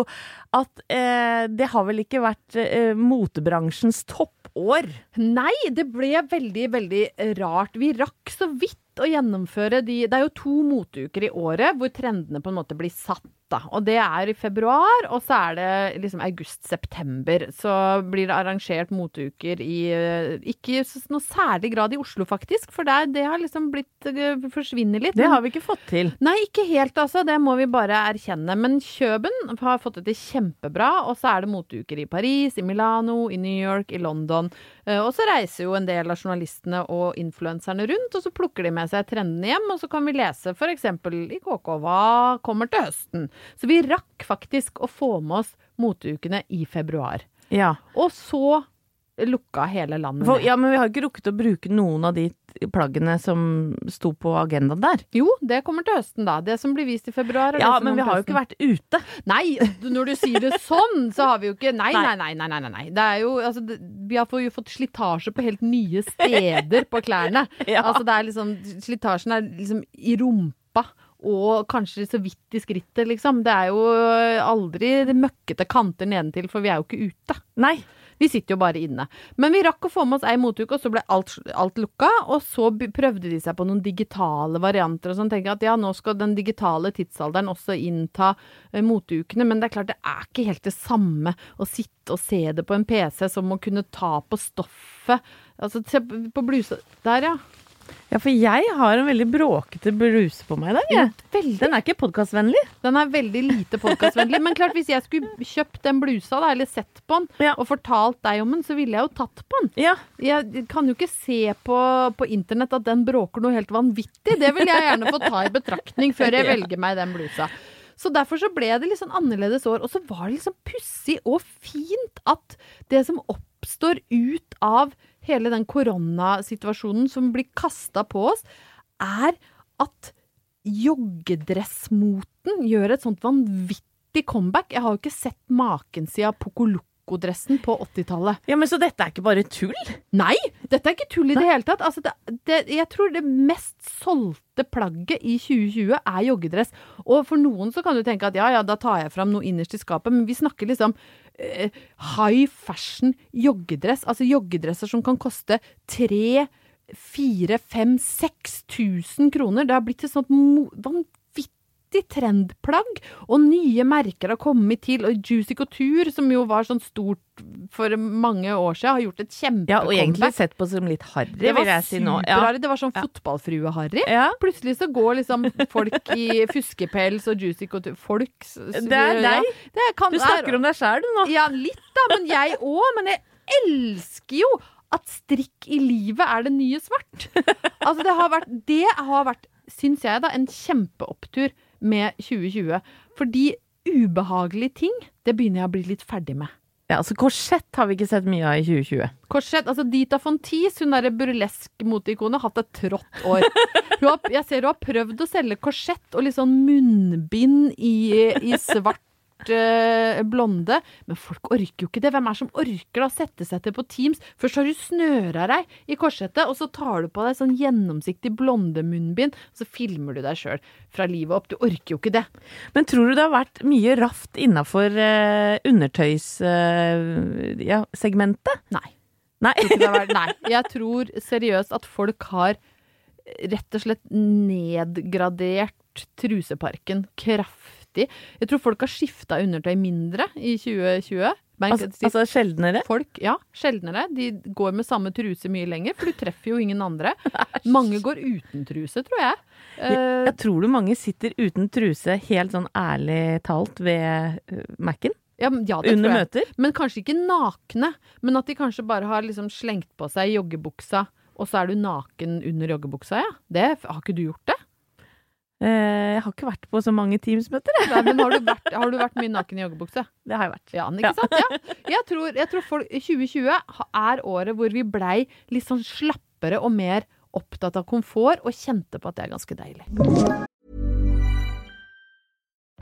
at 0.54 0.86
eh, 0.92 1.46
det 1.50 1.70
har 1.72 1.86
vel 1.88 2.04
ikke 2.04 2.22
vært 2.24 2.58
eh, 2.60 2.92
motebransjens 2.98 4.04
toppår. 4.10 4.90
Nei, 5.22 5.54
det 5.74 5.88
ble 5.94 6.12
veldig, 6.30 6.70
veldig 6.74 7.04
rart. 7.40 7.78
Vi 7.80 7.94
rakk 7.98 8.34
så 8.34 8.50
vidt 8.50 8.80
å 9.02 9.08
gjennomføre 9.10 9.82
de 9.86 10.04
Det 10.06 10.18
er 10.18 10.26
jo 10.26 10.34
to 10.38 10.54
moteuker 10.66 11.26
i 11.26 11.32
året 11.32 11.78
hvor 11.80 11.90
trendene 11.94 12.42
på 12.42 12.52
en 12.52 12.60
måte 12.60 12.76
blir 12.78 12.92
satt. 12.92 13.24
Da. 13.54 13.60
Og 13.76 13.84
det 13.86 13.96
er 14.02 14.30
i 14.32 14.34
februar, 14.36 15.06
og 15.14 15.22
så 15.22 15.36
er 15.52 15.58
det 15.60 16.02
liksom 16.02 16.22
august-september. 16.24 17.46
Så 17.54 17.70
blir 18.10 18.28
det 18.30 18.34
arrangert 18.36 18.90
moteuker 18.94 19.60
i 19.62 19.78
eh, 19.94 20.34
Ikke 20.50 20.82
noe 21.12 21.22
særlig 21.22 21.70
grad 21.74 21.94
i 21.94 22.00
Oslo, 22.00 22.26
faktisk, 22.28 22.72
for 22.74 22.86
der, 22.88 23.06
det 23.14 23.24
har 23.28 23.38
liksom 23.42 23.70
blitt 23.74 24.08
eh, 24.10 24.36
forsvinner 24.54 25.02
litt. 25.04 25.16
Det 25.18 25.28
har 25.30 25.44
vi 25.44 25.52
ikke 25.52 25.64
fått 25.64 25.84
til. 25.90 26.12
Nei, 26.24 26.36
ikke 26.48 26.66
helt, 26.68 26.96
altså. 26.98 27.22
Det 27.26 27.38
må 27.42 27.56
vi 27.60 27.68
bare 27.70 28.02
erkjenne. 28.10 28.56
Men 28.58 28.78
Kjøben 28.82 29.54
har 29.60 29.80
fått 29.82 30.00
det 30.00 30.06
til 30.10 30.18
kjempebra. 30.20 30.90
Og 31.08 31.18
så 31.20 31.34
er 31.34 31.44
det 31.44 31.52
moteuker 31.54 32.00
i 32.02 32.08
Paris, 32.10 32.58
i 32.60 32.66
Milano, 32.66 33.28
i 33.32 33.38
New 33.40 33.54
York, 33.54 33.92
i 33.94 34.00
London. 34.02 34.50
Eh, 34.86 34.98
Og 35.00 35.12
så 35.16 35.26
reiser 35.30 35.68
jo 35.68 35.76
en 35.78 35.86
del 35.88 36.10
av 36.10 36.18
journalistene 36.20 36.84
og 36.92 37.18
influenserne 37.20 37.86
rundt, 37.88 38.14
og 38.18 38.24
så 38.24 38.32
plukker 38.34 38.66
de 38.66 38.72
med 38.74 38.90
seg 38.90 39.06
trendene 39.10 39.52
hjem, 39.52 39.70
og 39.74 39.80
så 39.80 39.88
kan 39.90 40.04
vi 40.08 40.16
lese 40.16 40.54
f.eks. 40.54 40.84
i 40.84 41.40
KK 41.44 41.74
hva 41.84 41.98
kommer 42.44 42.68
til 42.70 42.84
høsten. 42.86 43.28
Så 43.60 43.70
vi 43.70 43.80
rakk 43.86 44.24
faktisk 44.26 44.80
å 44.84 44.90
få 44.90 45.16
med 45.20 45.42
oss 45.44 45.54
moteukene 45.80 46.44
i 46.48 46.64
februar. 46.68 47.26
Ja. 47.52 47.74
Og 47.94 48.12
så 48.14 48.62
lukka 49.14 49.62
hele 49.70 49.98
landet 49.98 50.26
ned. 50.26 50.42
ja, 50.42 50.56
men 50.58 50.72
vi 50.72 50.76
har 50.80 50.88
ikke 50.90 51.04
rukket 51.04 51.28
å 51.30 51.32
bruke 51.38 51.70
noen 51.70 52.02
av 52.08 52.16
de 52.16 52.24
plaggene 52.74 53.14
som 53.22 53.44
sto 53.90 54.10
på 54.18 54.32
agendaen 54.38 54.80
der. 54.82 55.04
Jo, 55.14 55.28
det 55.38 55.60
kommer 55.66 55.86
til 55.86 56.00
høsten, 56.00 56.24
da. 56.26 56.40
Det 56.42 56.56
som 56.58 56.74
blir 56.74 56.86
vist 56.88 57.06
i 57.10 57.14
februar. 57.14 57.54
Ja, 57.62 57.76
men 57.82 57.94
vi 57.94 58.02
har 58.06 58.18
jo 58.18 58.24
ikke 58.26 58.34
vært 58.34 58.56
ute. 58.58 59.00
Nei, 59.30 59.54
når 59.84 60.10
du 60.10 60.14
sier 60.18 60.42
det 60.42 60.58
sånn, 60.64 61.12
så 61.14 61.28
har 61.30 61.38
vi 61.42 61.52
jo 61.52 61.54
ikke 61.54 61.70
Nei, 61.74 61.92
nei, 61.94 62.02
Nei. 62.02 62.16
nei. 62.16 62.32
nei, 62.40 62.48
nei, 62.50 62.60
nei, 62.66 62.72
nei. 62.74 62.84
Det 62.94 63.06
er 63.12 63.22
jo, 63.22 63.36
altså, 63.38 63.62
det, 63.68 63.78
vi 64.10 64.18
har 64.18 64.34
jo 64.46 64.54
fått 64.54 64.74
slitasje 64.74 65.34
på 65.34 65.46
helt 65.46 65.62
nye 65.62 66.02
steder 66.10 66.90
på 66.90 67.02
klærne. 67.06 67.46
Ja. 67.70 67.84
Altså, 67.86 68.02
det 68.06 68.12
er 68.18 68.26
liksom 68.26 68.50
Slitasjen 68.82 69.32
er 69.38 69.46
liksom 69.46 69.80
i 69.94 70.18
rumpa. 70.20 70.88
Og 71.24 71.66
kanskje 71.70 72.06
så 72.08 72.20
vidt 72.22 72.56
i 72.56 72.62
skrittet, 72.62 73.08
liksom. 73.10 73.42
Det 73.46 73.52
er 73.52 73.72
jo 73.72 73.84
aldri 74.44 74.94
møkkete 75.16 75.66
kanter 75.70 76.10
nedentil, 76.10 76.50
for 76.52 76.64
vi 76.64 76.72
er 76.72 76.80
jo 76.80 76.88
ikke 76.88 77.12
ute. 77.12 77.40
Nei. 77.64 77.78
Vi 78.18 78.28
sitter 78.28 78.54
jo 78.54 78.60
bare 78.60 78.78
inne. 78.78 79.06
Men 79.36 79.52
vi 79.54 79.62
rakk 79.66 79.88
å 79.88 79.90
få 79.90 80.04
med 80.06 80.20
oss 80.20 80.26
ei 80.28 80.36
motuke, 80.40 80.76
og 80.76 80.82
så 80.82 80.90
ble 80.92 81.02
alt, 81.12 81.34
alt 81.50 81.80
lukka. 81.80 82.10
Og 82.30 82.42
så 82.46 82.70
prøvde 82.72 83.30
de 83.30 83.40
seg 83.42 83.56
på 83.58 83.66
noen 83.66 83.82
digitale 83.84 84.60
varianter 84.62 85.12
og 85.12 85.18
sånn. 85.18 85.32
Tenker 85.32 85.56
at 85.56 85.66
ja, 85.66 85.74
nå 85.80 85.90
skal 85.96 86.18
den 86.20 86.36
digitale 86.38 86.92
tidsalderen 86.94 87.50
også 87.52 87.76
innta 87.76 88.34
eh, 88.70 88.84
moteukene. 88.86 89.46
Men 89.48 89.60
det 89.60 89.70
er 89.70 89.76
klart, 89.78 89.90
det 89.90 89.98
er 89.98 90.28
ikke 90.28 90.46
helt 90.50 90.64
det 90.66 90.76
samme 90.76 91.34
å 91.58 91.68
sitte 91.68 92.14
og 92.14 92.20
se 92.20 92.40
det 92.54 92.66
på 92.68 92.76
en 92.76 92.86
PC 92.86 93.26
som 93.32 93.50
å 93.50 93.60
kunne 93.62 93.86
ta 93.94 94.18
på 94.22 94.38
stoffet. 94.40 95.34
Altså, 95.58 95.82
se 95.86 96.00
på 96.02 96.24
på 96.34 96.42
blusa 96.42 96.80
Der, 97.04 97.28
ja. 97.28 97.36
Ja, 98.14 98.20
for 98.22 98.30
jeg 98.30 98.68
har 98.78 99.00
en 99.00 99.08
veldig 99.08 99.24
bråkete 99.26 99.90
bluse 99.98 100.44
på 100.46 100.54
meg 100.60 100.70
i 100.70 100.74
dag. 100.76 100.92
Ja. 100.94 101.04
Den 101.58 101.72
er 101.74 101.82
ikke 101.82 101.96
podkastvennlig. 101.98 102.60
Den 102.84 102.94
er 103.00 103.08
veldig 103.10 103.40
lite 103.48 103.80
podkastvennlig. 103.82 104.38
Men 104.44 104.54
klart, 104.54 104.76
hvis 104.78 104.92
jeg 104.92 105.02
skulle 105.02 105.32
kjøpt 105.42 105.80
den 105.82 105.98
blusa, 105.98 106.38
da, 106.38 106.52
eller 106.54 106.68
sett 106.70 107.00
på 107.10 107.18
den, 107.18 107.26
Ja. 107.42 107.56
og 107.58 107.66
fortalt 107.66 108.20
deg 108.22 108.42
om 108.44 108.52
den, 108.54 108.62
så 108.62 108.76
ville 108.78 108.94
jeg 108.94 109.08
jo 109.08 109.14
tatt 109.18 109.42
på 109.50 109.60
den. 109.64 109.70
Ja, 109.82 109.96
Jeg 110.22 110.68
kan 110.70 110.86
jo 110.86 110.94
ikke 110.94 111.10
se 111.10 111.40
på, 111.66 111.78
på 112.14 112.28
internett 112.30 112.72
at 112.72 112.84
den 112.86 113.02
bråker 113.04 113.42
noe 113.42 113.52
helt 113.52 113.74
vanvittig. 113.74 114.38
Det 114.38 114.54
vil 114.54 114.70
jeg 114.70 114.86
gjerne 114.86 115.10
få 115.10 115.18
ta 115.18 115.42
i 115.44 115.50
betraktning 115.50 116.14
før 116.14 116.30
jeg 116.38 116.46
velger 116.54 116.78
meg 116.78 116.94
den 116.96 117.12
blusa. 117.16 117.48
Så 117.98 118.12
derfor 118.14 118.38
så 118.38 118.46
ble 118.54 118.70
det 118.78 118.86
litt 118.92 118.98
sånn 119.02 119.10
annerledes 119.14 119.66
år. 119.66 119.82
Og 119.82 119.90
så 119.90 119.98
var 120.06 120.28
det 120.28 120.38
liksom 120.38 120.54
pussig 120.64 121.18
og 121.26 121.42
fint 121.42 122.22
at 122.30 122.56
det 122.90 123.02
som 123.06 123.18
oppstår 123.26 123.98
ut 124.14 124.54
av 124.62 124.94
hele 125.28 125.52
den 125.52 125.66
koronasituasjonen 125.68 127.08
som 127.10 127.32
blir 127.34 127.48
kasta 127.56 128.04
på 128.08 128.28
oss, 128.32 128.44
er 129.02 129.34
at 129.82 130.12
joggedressmoten 130.64 132.64
gjør 132.68 132.94
et 132.94 133.04
sånt 133.04 133.24
vanvittig 133.24 134.24
comeback. 134.30 134.72
Jeg 134.72 134.84
har 134.84 134.94
jo 134.94 135.02
ikke 135.02 135.12
sett 135.12 135.40
maken 135.52 136.06
siden 136.10 136.36
Pocolocco-dressen 136.40 137.58
på 137.64 137.76
80-tallet. 137.84 138.40
ja, 138.48 138.56
men 138.56 138.70
Så 138.70 138.78
dette 138.80 139.02
er 139.02 139.12
ikke 139.12 139.26
bare 139.26 139.44
tull? 139.44 139.74
Nei, 140.16 140.36
dette 140.70 140.88
er 140.88 140.96
ikke 140.96 141.10
tull 141.12 141.34
i 141.34 141.36
det 141.36 141.44
hele 141.44 141.66
tatt. 141.66 141.82
Altså, 141.84 142.00
det, 142.04 142.14
det, 142.48 142.62
jeg 142.72 142.88
tror 142.92 143.12
det 143.12 143.24
mest 143.24 143.76
solgte 144.00 144.64
plagget 144.64 145.20
i 145.20 145.36
2020 145.42 145.98
er 145.98 146.22
joggedress. 146.30 146.72
Og 147.04 147.26
for 147.28 147.40
noen 147.40 147.74
så 147.74 147.84
kan 147.84 147.98
du 147.98 148.04
tenke 148.06 148.30
at 148.30 148.38
ja, 148.38 148.48
ja, 148.56 148.64
da 148.64 148.78
tar 148.80 149.04
jeg 149.04 149.12
fram 149.14 149.34
noe 149.34 149.44
innerst 149.44 149.76
i 149.76 149.82
skapet, 149.82 150.14
men 150.14 150.24
vi 150.28 150.38
snakker 150.38 150.70
liksom 150.70 150.96
Eh, 151.38 151.70
high 152.16 152.46
fashion 152.46 153.14
joggedress. 153.32 154.04
Altså 154.06 154.24
joggedresser 154.24 154.86
som 154.90 155.02
kan 155.02 155.16
koste 155.18 155.58
tre 155.90 156.46
4000-5000-6000 156.94 159.30
kroner. 159.34 159.64
Det 159.64 159.74
har 159.74 159.80
blitt 159.82 160.04
et 160.04 160.10
sånt 160.12 160.28
vanvittig 160.30 161.10
i 161.98 162.04
trendplagg, 162.10 163.00
og 163.28 163.42
nye 163.44 163.84
merker 163.88 164.34
har 164.34 164.40
kommet 164.40 164.84
til. 164.86 165.06
Og 165.08 165.20
Juicy 165.20 165.56
Couture, 165.58 166.12
som 166.14 166.30
jo 166.32 166.44
var 166.48 166.66
sånn 166.68 166.82
stort 166.82 167.20
for 167.74 167.90
mange 167.98 168.52
år 168.54 168.76
siden, 168.78 168.94
har 168.94 169.04
gjort 169.04 169.22
et 169.24 169.32
kjempecomeback. 169.34 169.72
Ja, 169.72 169.80
og 169.82 169.94
egentlig 169.94 170.30
sett 170.36 170.54
på 170.58 170.68
som 170.70 170.90
litt 170.90 171.06
harry, 171.14 171.34
vil 171.34 171.70
jeg 171.70 171.86
si 171.88 172.02
nå. 172.02 172.18
Ja. 172.28 172.40
Det 172.54 172.70
var 172.70 172.80
sånn 172.80 172.94
ja. 172.94 173.04
fotballfrue-harry. 173.06 174.04
Ja. 174.10 174.28
Plutselig 174.42 174.76
så 174.80 174.90
går 174.94 175.20
liksom 175.22 175.48
folk 175.72 176.12
i 176.14 176.44
fuskepels 176.52 177.26
og 177.30 177.42
Juicy 177.42 177.68
Couture 177.70 177.98
Folk 177.98 178.34
Det 178.44 179.00
er 179.00 179.20
deg. 179.22 179.50
Ja. 179.74 179.88
du 179.98 180.20
snakker 180.20 180.58
om 180.58 180.66
deg 180.66 180.78
sjæl, 180.78 181.02
du 181.02 181.10
nå. 181.18 181.26
Ja, 181.32 181.48
litt 181.52 181.90
da, 181.96 182.06
men 182.16 182.30
jeg 182.30 182.60
òg. 182.60 182.86
Men 182.98 183.10
jeg 183.14 183.22
elsker 183.64 184.40
jo 184.44 184.54
at 184.94 185.10
strikk 185.10 185.66
i 185.66 185.80
livet 185.82 186.22
er 186.22 186.46
det 186.46 186.54
nye 186.54 186.78
svart. 186.82 187.28
Altså, 187.84 188.00
det 188.06 188.14
har 188.16 188.30
vært, 188.32 188.52
det 188.68 188.86
har 188.96 189.26
vært 189.26 189.48
syns 189.68 190.04
jeg, 190.04 190.22
da, 190.24 190.30
en 190.32 190.46
kjempeopptur 190.48 191.52
med 191.84 192.16
2020. 192.22 192.80
Fordi 193.18 193.46
ubehagelige 193.84 194.80
ting, 194.84 195.00
det 195.24 195.36
begynner 195.36 195.64
jeg 195.64 195.70
å 195.70 195.74
bli 195.76 195.86
litt 195.92 196.04
ferdig 196.06 196.36
med. 196.40 196.52
Ja, 196.90 196.98
altså 196.98 197.14
Korsett 197.16 197.78
har 197.78 197.88
vi 197.88 197.96
ikke 197.96 198.08
sett 198.10 198.26
mye 198.28 198.44
av 198.44 198.58
i 198.60 198.64
2020. 198.66 199.12
Korsett, 199.32 199.68
altså 199.70 199.86
Dita 199.88 200.18
von 200.20 200.36
Teese, 200.44 200.84
hun 200.84 200.92
derre 200.92 201.12
burlesk-moteikonet, 201.16 202.42
har 202.42 202.50
hatt 202.50 202.60
et 202.60 202.74
trått 202.76 203.24
år. 203.24 203.46
Har, 204.04 204.18
jeg 204.28 204.44
ser 204.44 204.64
hun 204.64 204.68
har 204.68 204.80
prøvd 204.82 205.22
å 205.24 205.28
selge 205.30 205.56
korsett 205.64 206.16
og 206.18 206.26
litt 206.26 206.36
sånn 206.36 206.50
munnbind 206.66 207.72
i, 207.78 207.94
i 208.36 208.58
svart 208.60 209.00
blonde, 209.44 210.78
men 211.08 211.16
folk 211.18 211.50
orker 211.52 211.84
jo 211.84 211.88
ikke 211.90 212.00
det. 212.04 212.12
Hvem 212.14 212.26
er 212.30 212.32
det 212.36 212.38
som 212.40 212.50
orker 212.62 213.04
å 213.04 213.08
sette 213.12 213.44
seg 213.44 213.62
til 213.64 213.74
på 213.76 213.84
Teams? 213.90 214.20
Først 214.40 214.56
har 214.60 214.64
du 214.68 214.74
snøra 214.78 215.46
deg 215.50 215.74
i 215.90 215.96
korsettet, 216.00 216.46
og 216.48 216.54
så 216.58 216.68
tar 216.72 217.02
du 217.04 217.08
på 217.12 217.24
deg 217.26 217.36
sånn 217.38 217.52
gjennomsiktig 217.58 218.32
blondemunnbind, 218.38 219.34
og 219.34 219.58
så 219.60 219.66
filmer 219.68 220.14
du 220.16 220.22
deg 220.24 220.38
sjøl 220.40 220.62
fra 220.94 221.08
livet 221.10 221.34
opp. 221.36 221.48
Du 221.50 221.56
orker 221.58 221.96
jo 221.96 222.00
ikke 222.00 222.14
det. 222.14 222.24
Men 222.76 222.86
tror 222.88 223.10
du 223.10 223.14
det 223.18 223.24
har 223.26 223.34
vært 223.34 223.62
mye 223.68 223.96
raft 224.00 224.38
innafor 224.40 224.90
uh, 224.94 225.56
undertøyssegmentet? 225.66 227.64
ja, 227.68 227.82
segmentet? 227.96 228.62
Nei. 228.74 228.86
Nei. 229.44 229.54
Vært- 229.76 230.14
Nei. 230.18 230.28
Jeg 230.52 230.70
tror 230.72 231.10
seriøst 231.20 231.74
at 231.76 231.84
folk 231.88 232.22
har 232.32 232.56
rett 233.48 233.76
og 233.76 233.80
slett 233.84 234.02
nedgradert 234.12 236.04
truseparken 236.20 237.06
kraftig. 237.20 237.83
Jeg 238.02 238.48
tror 238.50 238.58
folk 238.58 238.80
har 238.84 238.90
skifta 238.90 239.38
undertøy 239.42 239.74
mindre 239.78 240.26
i 240.36 240.56
2020. 240.58 241.32
Men 241.62 241.72
Altså, 241.76 241.86
altså 242.02 242.24
sjeldnere? 242.26 242.80
Folk, 242.82 243.18
ja, 243.22 243.36
sjeldnere. 243.54 244.08
De 244.10 244.32
går 244.58 244.72
med 244.74 244.84
samme 244.86 245.12
truse 245.14 245.46
mye 245.48 245.68
lenger, 245.70 245.94
for 245.94 246.10
du 246.10 246.12
treffer 246.18 246.50
jo 246.50 246.58
ingen 246.58 246.82
andre. 246.82 247.12
Mange 247.76 248.00
går 248.02 248.18
uten 248.18 248.64
truse, 248.66 249.04
tror 249.06 249.20
jeg. 249.22 249.36
Eh, 249.78 250.24
Jeg 250.26 250.36
tror 250.42 250.60
du 250.62 250.68
mange 250.68 250.96
sitter 250.98 251.30
uten 251.38 251.68
truse, 251.70 252.18
helt 252.26 252.50
sånn 252.54 252.66
ærlig 252.74 253.40
talt, 253.46 253.78
ved 253.78 254.40
uh, 254.50 254.64
Mac-en? 254.78 255.14
ja, 255.38 255.50
ja, 255.66 255.78
Under 255.78 256.10
jeg. 256.10 256.18
møter? 256.18 256.50
Men 256.58 256.72
kanskje 256.74 257.02
ikke 257.02 257.16
nakne. 257.18 257.92
Men 258.22 258.36
at 258.38 258.46
de 258.50 258.54
kanskje 258.58 258.84
bare 258.86 259.06
har 259.10 259.22
liksom 259.26 259.46
slengt 259.50 259.88
på 259.98 260.06
seg 260.10 260.34
joggebuksa, 260.34 261.06
og 261.34 261.48
så 261.50 261.62
er 261.62 261.70
du 261.70 261.74
naken 261.78 262.40
under 262.46 262.70
joggebuksa, 262.76 263.22
ja. 263.22 263.32
Det, 263.50 263.76
har 263.82 263.98
ikke 264.02 264.14
du 264.14 264.26
gjort 264.28 264.42
det? 264.50 264.58
Eh, 265.64 266.14
jeg 266.14 266.22
har 266.24 266.34
ikke 266.34 266.48
vært 266.50 266.66
på 266.68 266.80
så 266.84 266.92
mange 266.92 267.16
Teams-møter, 267.24 267.78
jeg. 267.80 268.04
Men 268.04 268.20
har 268.20 268.34
du, 268.34 268.38
vært, 268.44 268.72
har 268.74 268.92
du 268.92 268.98
vært 269.00 269.16
mye 269.20 269.32
naken 269.32 269.60
i 269.60 269.64
joggebukse? 269.64 270.04
Det 270.28 270.36
har 270.36 270.48
jeg 270.48 270.54
vært. 270.54 270.74
Ja, 270.76 270.88
ikke 270.92 271.14
sant? 271.16 271.36
Ja. 271.40 271.76
Jeg 271.94 272.06
tror, 272.10 272.26
jeg 272.36 272.50
tror 272.52 272.66
folk, 272.68 272.90
2020 272.92 273.48
er 274.04 274.24
året 274.28 274.58
hvor 274.58 274.74
vi 274.74 274.84
blei 274.84 275.18
litt 275.54 275.66
sånn 275.66 275.84
slappere 275.86 276.60
og 276.60 276.74
mer 276.74 277.08
opptatt 277.34 277.78
av 277.80 277.86
komfort, 277.88 278.44
og 278.46 278.54
kjente 278.54 279.00
på 279.00 279.10
at 279.10 279.16
det 279.18 279.24
er 279.24 279.32
ganske 279.32 279.56
deilig. 279.58 280.44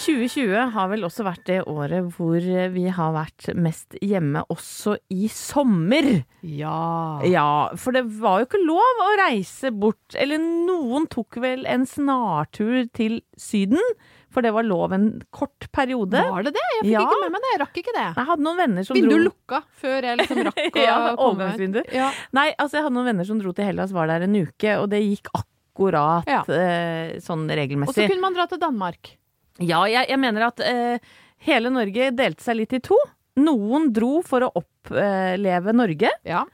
2020 0.00 0.70
har 0.74 0.88
vel 0.90 1.04
også 1.06 1.24
vært 1.26 1.42
det 1.48 1.58
året 1.68 2.06
hvor 2.16 2.40
vi 2.74 2.84
har 2.96 3.10
vært 3.14 3.50
mest 3.60 3.96
hjemme 4.00 4.42
også 4.52 4.94
i 5.12 5.28
sommer. 5.32 6.08
Ja. 6.46 7.20
Ja, 7.28 7.46
for 7.80 7.92
det 7.96 8.06
var 8.20 8.40
jo 8.42 8.48
ikke 8.48 8.62
lov 8.64 9.02
å 9.04 9.10
reise 9.20 9.70
bort. 9.72 10.16
Eller 10.16 10.40
noen 10.40 11.06
tok 11.12 11.36
vel 11.44 11.66
en 11.68 11.84
snartur 11.88 12.88
til 12.96 13.20
Syden, 13.40 13.80
for 14.30 14.46
det 14.46 14.52
var 14.54 14.62
lov 14.66 14.92
en 14.94 15.06
kort 15.34 15.66
periode. 15.74 16.20
Var 16.30 16.48
det 16.48 16.54
det? 16.56 16.64
Jeg 16.80 16.84
fikk 16.86 16.92
Ja. 16.94 17.04
ikke 17.04 17.20
med 17.24 17.32
meg 17.36 17.44
det. 17.46 17.52
Jeg 17.54 17.60
rakk 17.66 17.78
ikke 17.82 17.96
det. 17.96 18.08
Jeg 18.16 18.28
hadde 18.32 18.46
noen 18.46 18.60
venner 18.64 18.86
som 18.86 18.94
Vindu 18.98 19.14
dro 19.16 19.22
lukka 19.28 19.62
før 19.82 20.08
jeg 20.10 20.18
liksom 20.22 20.42
rakk 20.48 20.76
å 20.80 20.84
Ja, 20.86 20.98
komme. 21.18 21.84
Ja. 21.92 22.10
Nei, 22.32 22.48
altså 22.56 22.78
jeg 22.78 22.86
hadde 22.88 22.96
noen 22.96 23.10
venner 23.12 23.26
som 23.26 23.40
dro 23.42 23.52
til 23.52 23.66
Hellas, 23.68 23.92
var 23.92 24.06
der 24.12 24.26
en 24.28 24.36
uke, 24.38 24.76
og 24.80 24.88
det 24.94 25.02
gikk 25.04 25.32
akkurat 25.34 26.24
Ja. 26.30 26.44
sånn 27.24 27.48
regelmessig. 27.50 27.90
Og 27.90 27.98
så 28.00 28.06
kunne 28.08 28.22
man 28.24 28.34
dra 28.38 28.46
til 28.50 28.58
Danmark. 28.62 29.16
Ja, 29.60 29.82
jeg, 29.90 30.08
jeg 30.08 30.18
mener 30.22 30.46
at 30.48 30.60
eh, 30.64 30.98
hele 31.46 31.70
Norge 31.72 32.10
delte 32.16 32.44
seg 32.44 32.56
litt 32.62 32.72
i 32.76 32.80
to. 32.84 32.96
Noen 33.40 33.90
dro 33.94 34.20
for 34.26 34.44
å 34.46 34.52
oppleve 34.60 35.74
Norge, 35.76 36.10
Ja. 36.28 36.44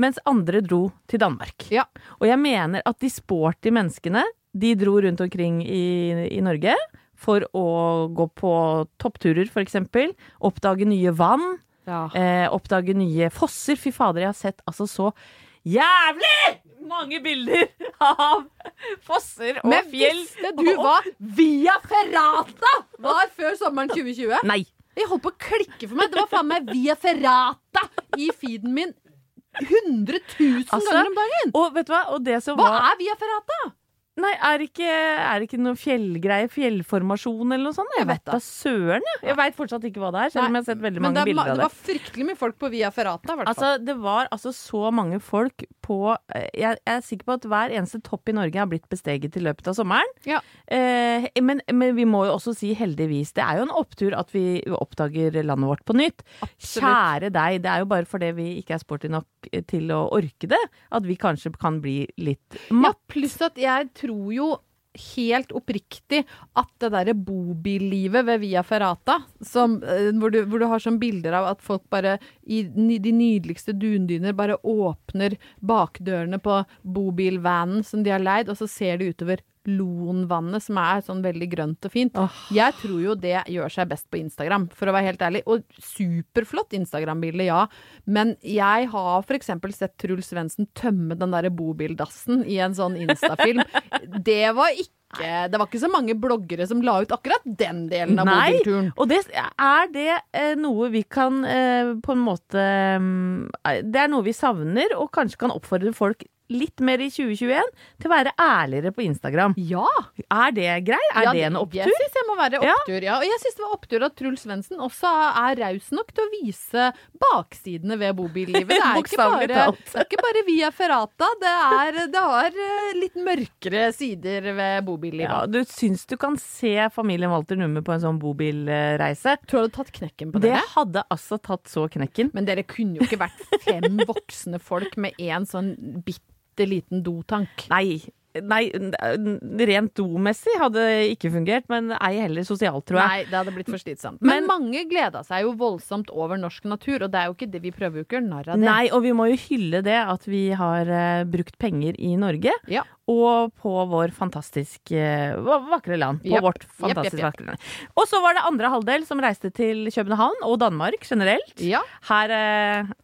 mens 0.00 0.18
andre 0.26 0.62
dro 0.64 0.86
til 1.10 1.20
Danmark. 1.22 1.66
Ja. 1.74 1.84
Og 2.20 2.26
jeg 2.30 2.38
mener 2.40 2.82
at 2.88 2.98
de 3.02 3.10
sporty 3.12 3.70
menneskene, 3.74 4.22
de 4.52 4.74
dro 4.76 4.98
rundt 5.00 5.20
omkring 5.24 5.60
i, 5.64 6.28
i 6.32 6.40
Norge 6.44 6.74
for 7.22 7.44
å 7.56 8.08
gå 8.12 8.26
på 8.36 8.52
toppturer, 9.00 9.48
for 9.52 9.62
eksempel. 9.62 10.14
Oppdage 10.44 10.84
nye 10.88 11.12
vann. 11.14 11.58
Ja. 11.86 12.06
Eh, 12.14 12.46
oppdage 12.52 12.94
nye 12.98 13.30
fosser. 13.34 13.78
Fy 13.78 13.92
fader, 13.94 14.24
jeg 14.26 14.32
har 14.32 14.38
sett 14.38 14.62
altså 14.68 14.86
så 14.90 15.12
jævlig 15.68 16.60
mange 16.88 17.20
bilder 17.22 17.68
av 18.02 18.42
fosser 19.06 19.60
og 19.62 19.68
Men 19.70 19.86
fjell. 19.90 20.18
visste 20.22 20.50
du 20.58 20.64
hva 20.80 20.96
Via 21.38 21.76
Ferrata 21.86 22.72
var 23.02 23.28
før 23.36 23.54
sommeren 23.60 23.92
2020? 23.94 24.42
Nei. 24.48 24.62
Jeg 24.98 25.06
holdt 25.08 25.22
på 25.24 25.30
å 25.32 25.38
klikke 25.40 25.88
for 25.88 25.96
meg. 25.96 26.10
Det 26.12 26.18
var 26.20 26.28
faen 26.28 26.48
meg 26.50 26.66
Via 26.68 26.96
Ferrata 27.00 27.86
i 28.20 28.26
feeden 28.36 28.74
min 28.76 28.90
100 29.62 30.18
000 30.40 30.64
Altså, 30.72 30.90
ganger 30.90 31.08
om 31.10 31.16
dagen. 31.20 31.52
Og 31.60 31.74
vet 31.76 31.86
du 31.88 31.92
hva? 31.94 32.02
Og 32.16 32.24
det 32.26 32.38
som 32.44 32.56
Hva 32.60 32.68
var 32.74 32.90
er 32.92 32.98
Via 33.00 33.16
Ferrata? 33.20 33.60
Nei, 34.20 34.32
er 34.44 34.58
det 34.60 34.66
ikke, 34.68 34.88
er 34.92 35.40
det 35.40 35.46
ikke 35.48 35.58
noe 35.62 35.78
fjellgreie? 35.80 36.48
Fjellformasjon 36.52 37.54
eller 37.54 37.64
noe 37.70 37.76
sånt? 37.76 37.88
Jeg 37.96 38.02
Jeg 38.02 38.08
vet 38.10 38.24
da 38.28 38.38
søren, 38.44 39.06
jeg. 39.08 39.20
Jeg 39.30 39.36
veit 39.38 39.54
fortsatt 39.56 39.86
ikke 39.88 40.02
hva 40.02 40.10
det 40.12 40.24
er, 40.26 40.32
selv 40.34 40.48
om 40.50 40.56
jeg 40.58 40.60
har 40.60 40.66
sett 40.68 40.82
veldig 40.82 41.00
Men 41.00 41.06
mange 41.06 41.22
er 41.22 41.28
bilder 41.30 41.42
av 41.42 41.48
det 41.48 41.54
det. 41.62 41.68
var 41.68 41.76
fryktelig 41.86 42.26
mye 42.28 42.40
folk 42.42 42.58
på 42.60 42.70
Via 42.74 42.90
Ferrata, 42.92 43.36
i. 43.38 43.46
Altså, 43.48 43.70
det 43.80 43.94
var 44.02 44.28
altså 44.34 44.52
så 44.52 44.90
mange 44.92 45.20
folk 45.24 45.64
på 45.82 45.96
eh, 46.34 46.44
Jeg, 46.60 46.76
jeg 46.84 46.92
er 46.98 47.06
sikker 47.06 47.24
på 47.30 47.36
at 47.38 47.46
hver 47.54 47.72
eneste 47.78 48.02
topp 48.04 48.28
i 48.28 48.34
Norge 48.36 48.60
har 48.60 48.68
blitt 48.68 48.84
besteget 48.92 49.38
i 49.40 49.44
løpet 49.46 49.72
av 49.72 49.78
sommeren. 49.80 50.12
Ja. 50.28 50.42
Eh, 50.68 51.30
men, 51.40 51.62
men 51.72 51.96
vi 51.96 52.04
må 52.04 52.26
jo 52.28 52.34
også 52.36 52.52
si 52.58 52.74
heldigvis. 52.76 53.32
Det 53.32 53.46
er 53.46 53.62
jo 53.62 53.66
en 53.70 53.74
opptur 53.80 54.12
at 54.18 54.28
vi 54.36 54.60
oppdager 54.76 55.40
landet 55.40 55.70
vårt 55.72 55.86
på 55.88 55.96
nytt. 55.96 56.20
Kjære 56.60 57.32
deg, 57.32 57.62
det 57.64 57.70
er 57.72 57.80
jo 57.86 57.88
bare 57.88 58.04
fordi 58.04 58.28
vi 58.36 58.50
ikke 58.60 58.76
er 58.76 58.82
sporty 58.84 59.08
nok 59.08 59.48
til 59.72 59.88
å 59.94 60.04
orke 60.14 60.46
det, 60.52 60.60
at 60.92 61.08
vi 61.08 61.16
kanskje 61.18 61.50
kan 61.56 61.80
bli 61.82 62.02
litt 62.20 62.60
Ja, 62.68 62.92
pluss 63.10 63.38
at 63.42 63.56
jeg 63.56 63.88
tror 63.94 64.01
jo 64.10 64.56
helt 64.92 65.52
oppriktig 65.56 66.22
at 66.58 66.70
det 66.82 66.90
derre 66.92 67.14
bobillivet 67.16 68.26
ved 68.28 68.42
Via 68.42 68.62
Ferrata, 68.66 69.22
som, 69.40 69.78
eh, 69.82 70.10
hvor, 70.18 70.30
du, 70.30 70.42
hvor 70.44 70.60
du 70.60 70.66
har 70.68 70.82
sånn 70.82 71.00
bilder 71.00 71.38
av 71.38 71.48
at 71.54 71.62
folk 71.64 71.84
bare 71.92 72.18
i 72.44 72.62
de 72.66 73.12
nydeligste 73.12 73.72
dundyner 73.72 74.36
bare 74.36 74.58
åpner 74.60 75.38
bakdørene 75.60 76.38
på 76.42 76.60
bobilvanen 76.82 77.84
som 77.84 78.04
de 78.04 78.12
har 78.12 78.22
leid, 78.22 78.52
og 78.52 78.60
så 78.60 78.68
ser 78.68 79.00
de 79.00 79.12
utover 79.14 79.40
Lonvannet, 79.70 80.64
som 80.64 80.78
er 80.82 81.02
sånn 81.06 81.22
veldig 81.24 81.48
grønt 81.52 81.88
og 81.88 81.92
fint. 81.94 82.16
Jeg 82.54 82.74
tror 82.80 82.98
jo 83.02 83.16
det 83.18 83.36
gjør 83.50 83.72
seg 83.72 83.90
best 83.92 84.08
på 84.10 84.20
Instagram, 84.22 84.68
for 84.74 84.90
å 84.90 84.96
være 84.96 85.12
helt 85.12 85.26
ærlig. 85.26 85.44
Og 85.50 85.62
superflott 85.82 86.74
Instagram-bilde, 86.78 87.46
ja. 87.50 87.66
Men 88.06 88.36
jeg 88.46 88.88
har 88.92 89.36
eksempel 89.42 89.74
sett 89.76 89.96
Truls 90.00 90.30
Svendsen 90.32 90.68
tømme 90.78 91.16
den 91.18 91.34
derre 91.34 91.52
bobildassen 91.52 92.44
i 92.46 92.58
en 92.62 92.76
sånn 92.78 92.98
Instafilm. 93.00 93.62
Det 94.26 94.50
var 94.56 94.74
ikke 94.74 95.50
Det 95.52 95.58
var 95.60 95.66
ikke 95.68 95.82
så 95.82 95.90
mange 95.92 96.14
bloggere 96.16 96.64
som 96.66 96.80
la 96.84 96.94
ut 97.02 97.10
akkurat 97.12 97.44
den 97.44 97.84
delen 97.90 98.16
av 98.22 98.28
Nei, 98.30 98.54
bobilturen. 98.54 98.86
og 98.96 99.10
det, 99.10 99.18
er 99.60 99.90
det 99.92 100.06
eh, 100.32 100.54
noe 100.56 100.88
vi 100.94 101.02
kan 101.04 101.42
eh, 101.44 101.90
på 102.00 102.14
en 102.14 102.22
måte 102.24 102.62
mm, 102.96 103.50
Det 103.92 104.00
er 104.00 104.08
noe 104.08 104.24
vi 104.24 104.32
savner, 104.32 104.96
og 104.96 105.12
kanskje 105.12 105.42
kan 105.44 105.52
oppfordre 105.52 105.92
folk 105.96 106.24
litt 106.52 106.82
mer 106.84 107.02
i 107.02 107.08
2021 107.12 107.70
til 108.02 108.10
å 108.10 108.12
være 108.12 108.34
ærligere 108.40 108.92
på 108.96 109.04
Instagram. 109.06 109.54
Ja! 109.56 109.86
Er 110.28 110.54
det 110.56 110.68
grei? 110.88 111.00
Er 111.14 111.28
Ja, 111.28 111.32
det 111.36 111.44
en 111.48 111.58
opptur? 111.60 111.82
Jeg 111.82 111.96
syns 111.98 112.16
det 112.16 112.24
må 112.28 112.36
være 112.38 112.60
opptur, 112.62 113.06
ja. 113.06 113.18
Og 113.18 113.26
jeg 113.28 113.42
syns 113.42 113.58
det 113.58 113.64
var 113.66 113.76
opptur 113.76 114.06
at 114.06 114.16
Truls 114.18 114.44
Svendsen 114.46 114.82
også 114.82 115.10
er 115.42 115.60
raus 115.62 115.90
nok 115.94 116.12
til 116.14 116.24
å 116.26 116.30
vise 116.36 116.88
baksidene 117.22 117.98
ved 118.00 118.16
bobillivet. 118.18 118.72
Det 118.72 118.78
er, 118.78 119.00
ikke 119.02 119.20
bare, 119.20 119.66
ikke 120.06 120.44
via 120.48 120.70
ferrata. 120.74 121.28
Det, 121.42 121.52
er, 121.78 122.00
det 122.12 122.24
har 122.26 122.58
eh, 122.66 122.92
litt 122.98 123.18
mørkere 123.22 123.84
sider 123.96 124.50
ved 124.56 124.86
bobillivet. 124.88 125.30
Ja, 125.30 125.44
du 125.46 125.60
syns 125.68 126.04
du 126.10 126.16
kan 126.20 126.36
se 126.40 126.74
familien 126.94 127.32
Walter 127.32 127.58
Numme 127.60 127.84
på 127.86 127.94
en 127.94 128.02
sånn 128.04 128.20
bobilreise? 128.22 129.36
Tror 129.46 129.62
du 129.62 129.64
hadde 129.66 129.76
tatt 129.78 129.94
knekken 129.98 130.32
på 130.34 130.42
Det 130.42 130.52
Det 130.52 130.62
hadde 130.74 131.04
altså 131.12 131.38
tatt 131.42 131.70
så 131.70 131.86
knekken. 131.92 132.32
Men 132.36 132.48
dere 132.48 132.64
kunne 132.68 133.00
jo 133.00 133.06
ikke 133.06 133.20
vært 133.22 133.62
fem 133.64 134.00
voksne 134.08 134.60
folk 134.62 134.96
med 135.00 135.16
én 135.22 135.46
sånn 135.48 135.74
bitte 136.52 136.68
liten 136.68 137.02
dotank. 137.02 137.68
Nei. 137.70 138.02
Nei, 138.32 138.70
rent 139.68 139.92
domessig 139.92 140.54
hadde 140.56 140.82
ikke 141.12 141.28
fungert, 141.34 141.66
men 141.68 141.90
ei 141.98 142.14
heller 142.16 142.46
sosialt, 142.48 142.86
tror 142.88 143.02
jeg. 143.02 143.10
Nei, 143.10 143.24
det 143.28 143.36
hadde 143.36 143.52
blitt 143.52 143.68
for 143.68 143.76
slitsomt. 143.76 144.22
Men, 144.24 144.46
Men- 144.46 144.48
mange 144.48 144.84
gleda 144.88 145.20
seg 145.26 145.42
jo 145.44 145.52
voldsomt 145.60 146.08
over 146.08 146.40
norsk 146.40 146.64
natur, 146.64 147.02
og 147.04 147.12
det 147.12 147.20
er 147.20 147.28
jo 147.28 147.34
ikke 147.36 147.50
det 147.52 147.60
vi 147.60 147.74
prøver 147.76 148.00
jo 148.00 148.06
ikke 148.06 148.16
å 148.16 148.20
gjøre 148.22 148.30
narr 148.30 148.48
av 148.48 148.56
det. 148.56 148.64
Nei, 148.64 148.86
og 148.88 149.04
vi 149.04 149.12
må 149.12 149.28
jo 149.28 149.36
hylle 149.36 149.82
det 149.84 149.98
at 150.00 150.24
vi 150.24 150.46
har 150.56 150.88
uh, 150.88 151.26
brukt 151.28 151.58
penger 151.60 152.00
i 152.00 152.14
Norge. 152.16 152.56
Ja. 152.72 152.86
Og 153.12 153.52
på 153.60 153.74
vår 153.92 154.16
fantastisk 154.16 154.94
uh, 154.96 155.36
vakre 155.68 156.00
land. 156.00 156.24
På 156.24 156.32
yep. 156.32 156.48
vårt 156.48 156.64
fantastisk 156.64 157.20
yep, 157.20 157.20
yep, 157.20 157.28
vakre 157.28 157.50
land. 157.52 157.70
Og 158.00 158.08
så 158.08 158.24
var 158.24 158.38
det 158.38 158.48
andre 158.48 158.72
halvdel 158.78 159.04
som 159.04 159.20
reiste 159.20 159.52
til 159.52 159.92
København 159.92 160.40
og 160.48 160.56
Danmark 160.64 161.04
generelt. 161.04 161.52
Ja. 161.60 161.84
Her 162.08 162.32
eh, 162.32 162.96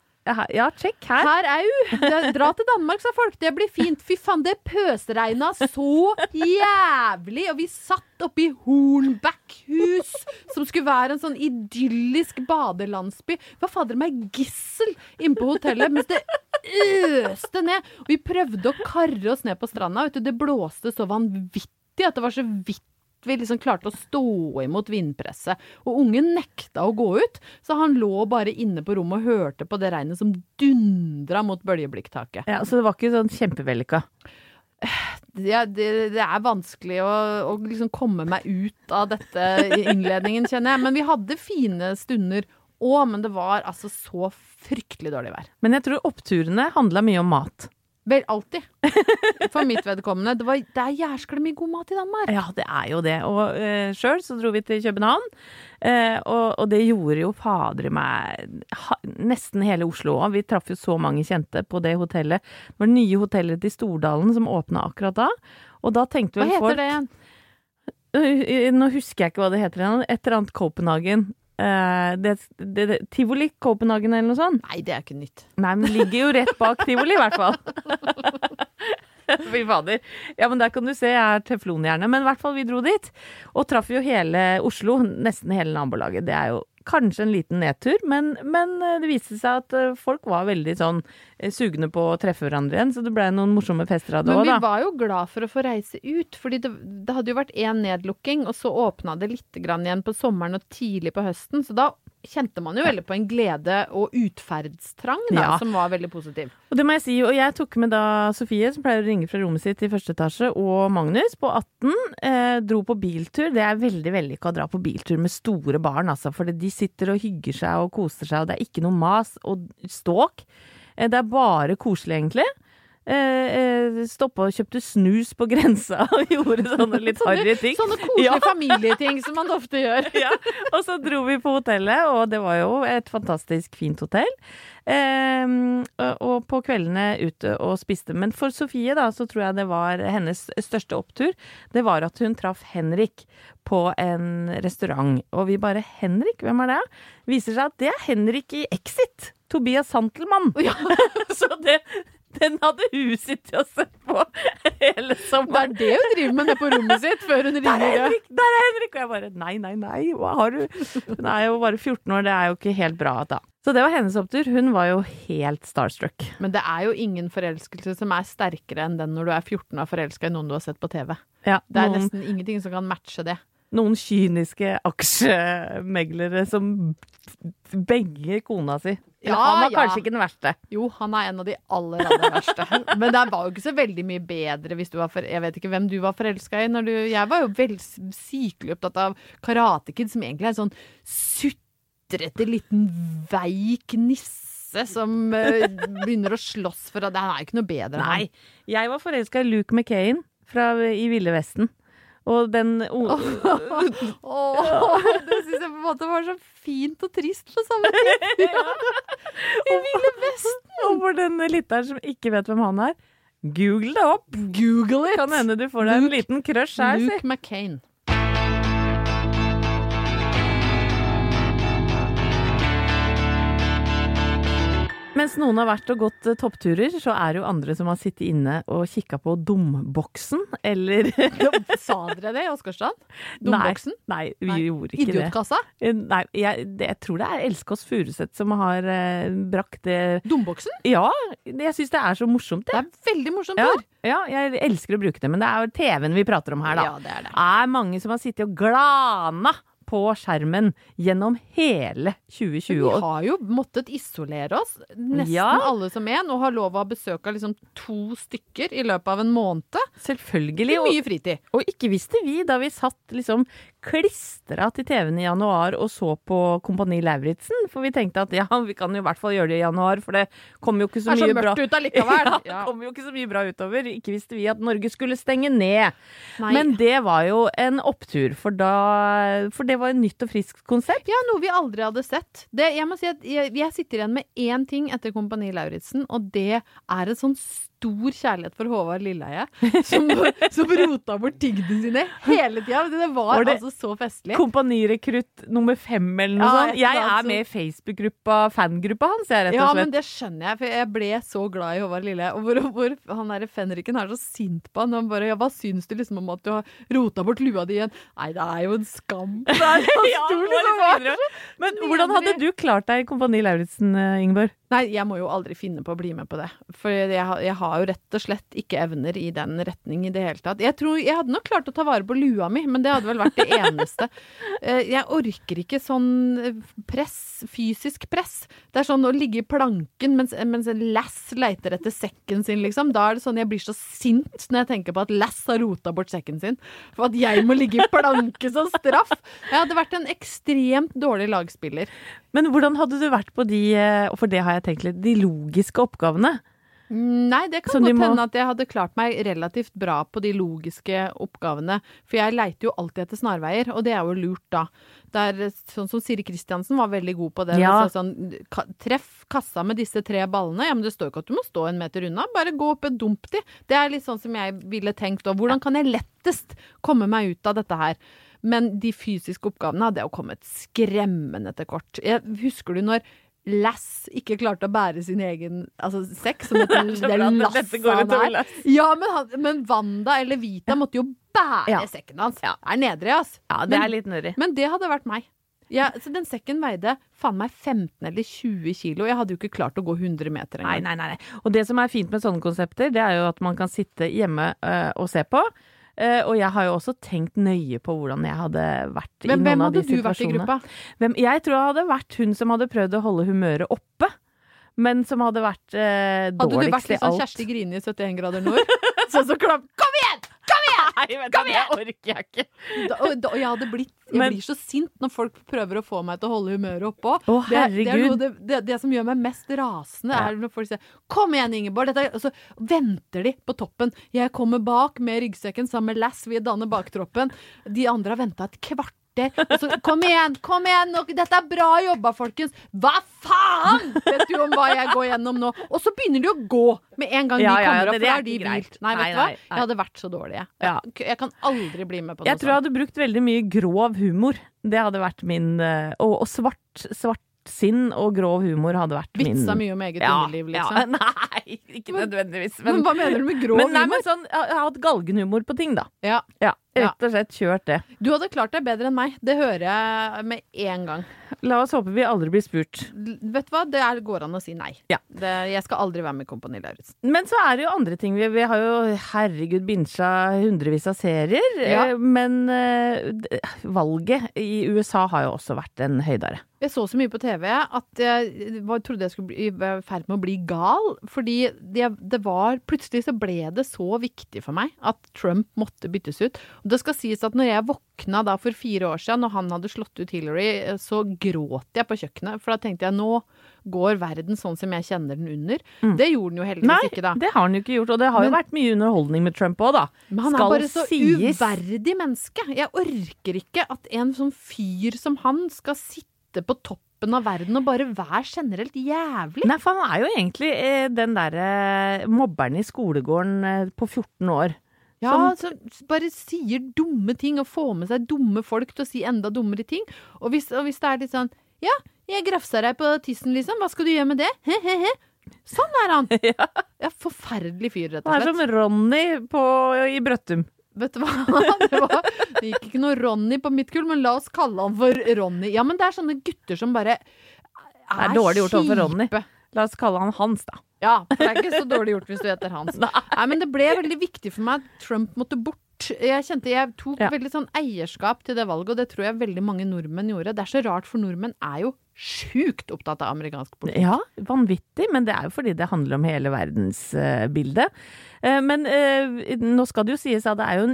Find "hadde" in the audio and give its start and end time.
41.06-41.40, 97.16-97.32, 152.62-152.88, 281.86-282.04, 312.16-312.38, 321.18-321.34, 322.94-323.10, 339.60-339.78, 342.80-342.98, 348.46-348.66, 369.90-370.00, 384.68-384.90, 389.16-389.34, 398.38-398.64, 399.82-399.96, 401.72-401.84, 402.54-402.68, 405.26-405.42, 406.30-406.38, 413.46-413.70, 439.62-439.78, 442.62-442.74, 444.78-445.00, 448.76-448.96, 458.12-458.28, 489.54-489.70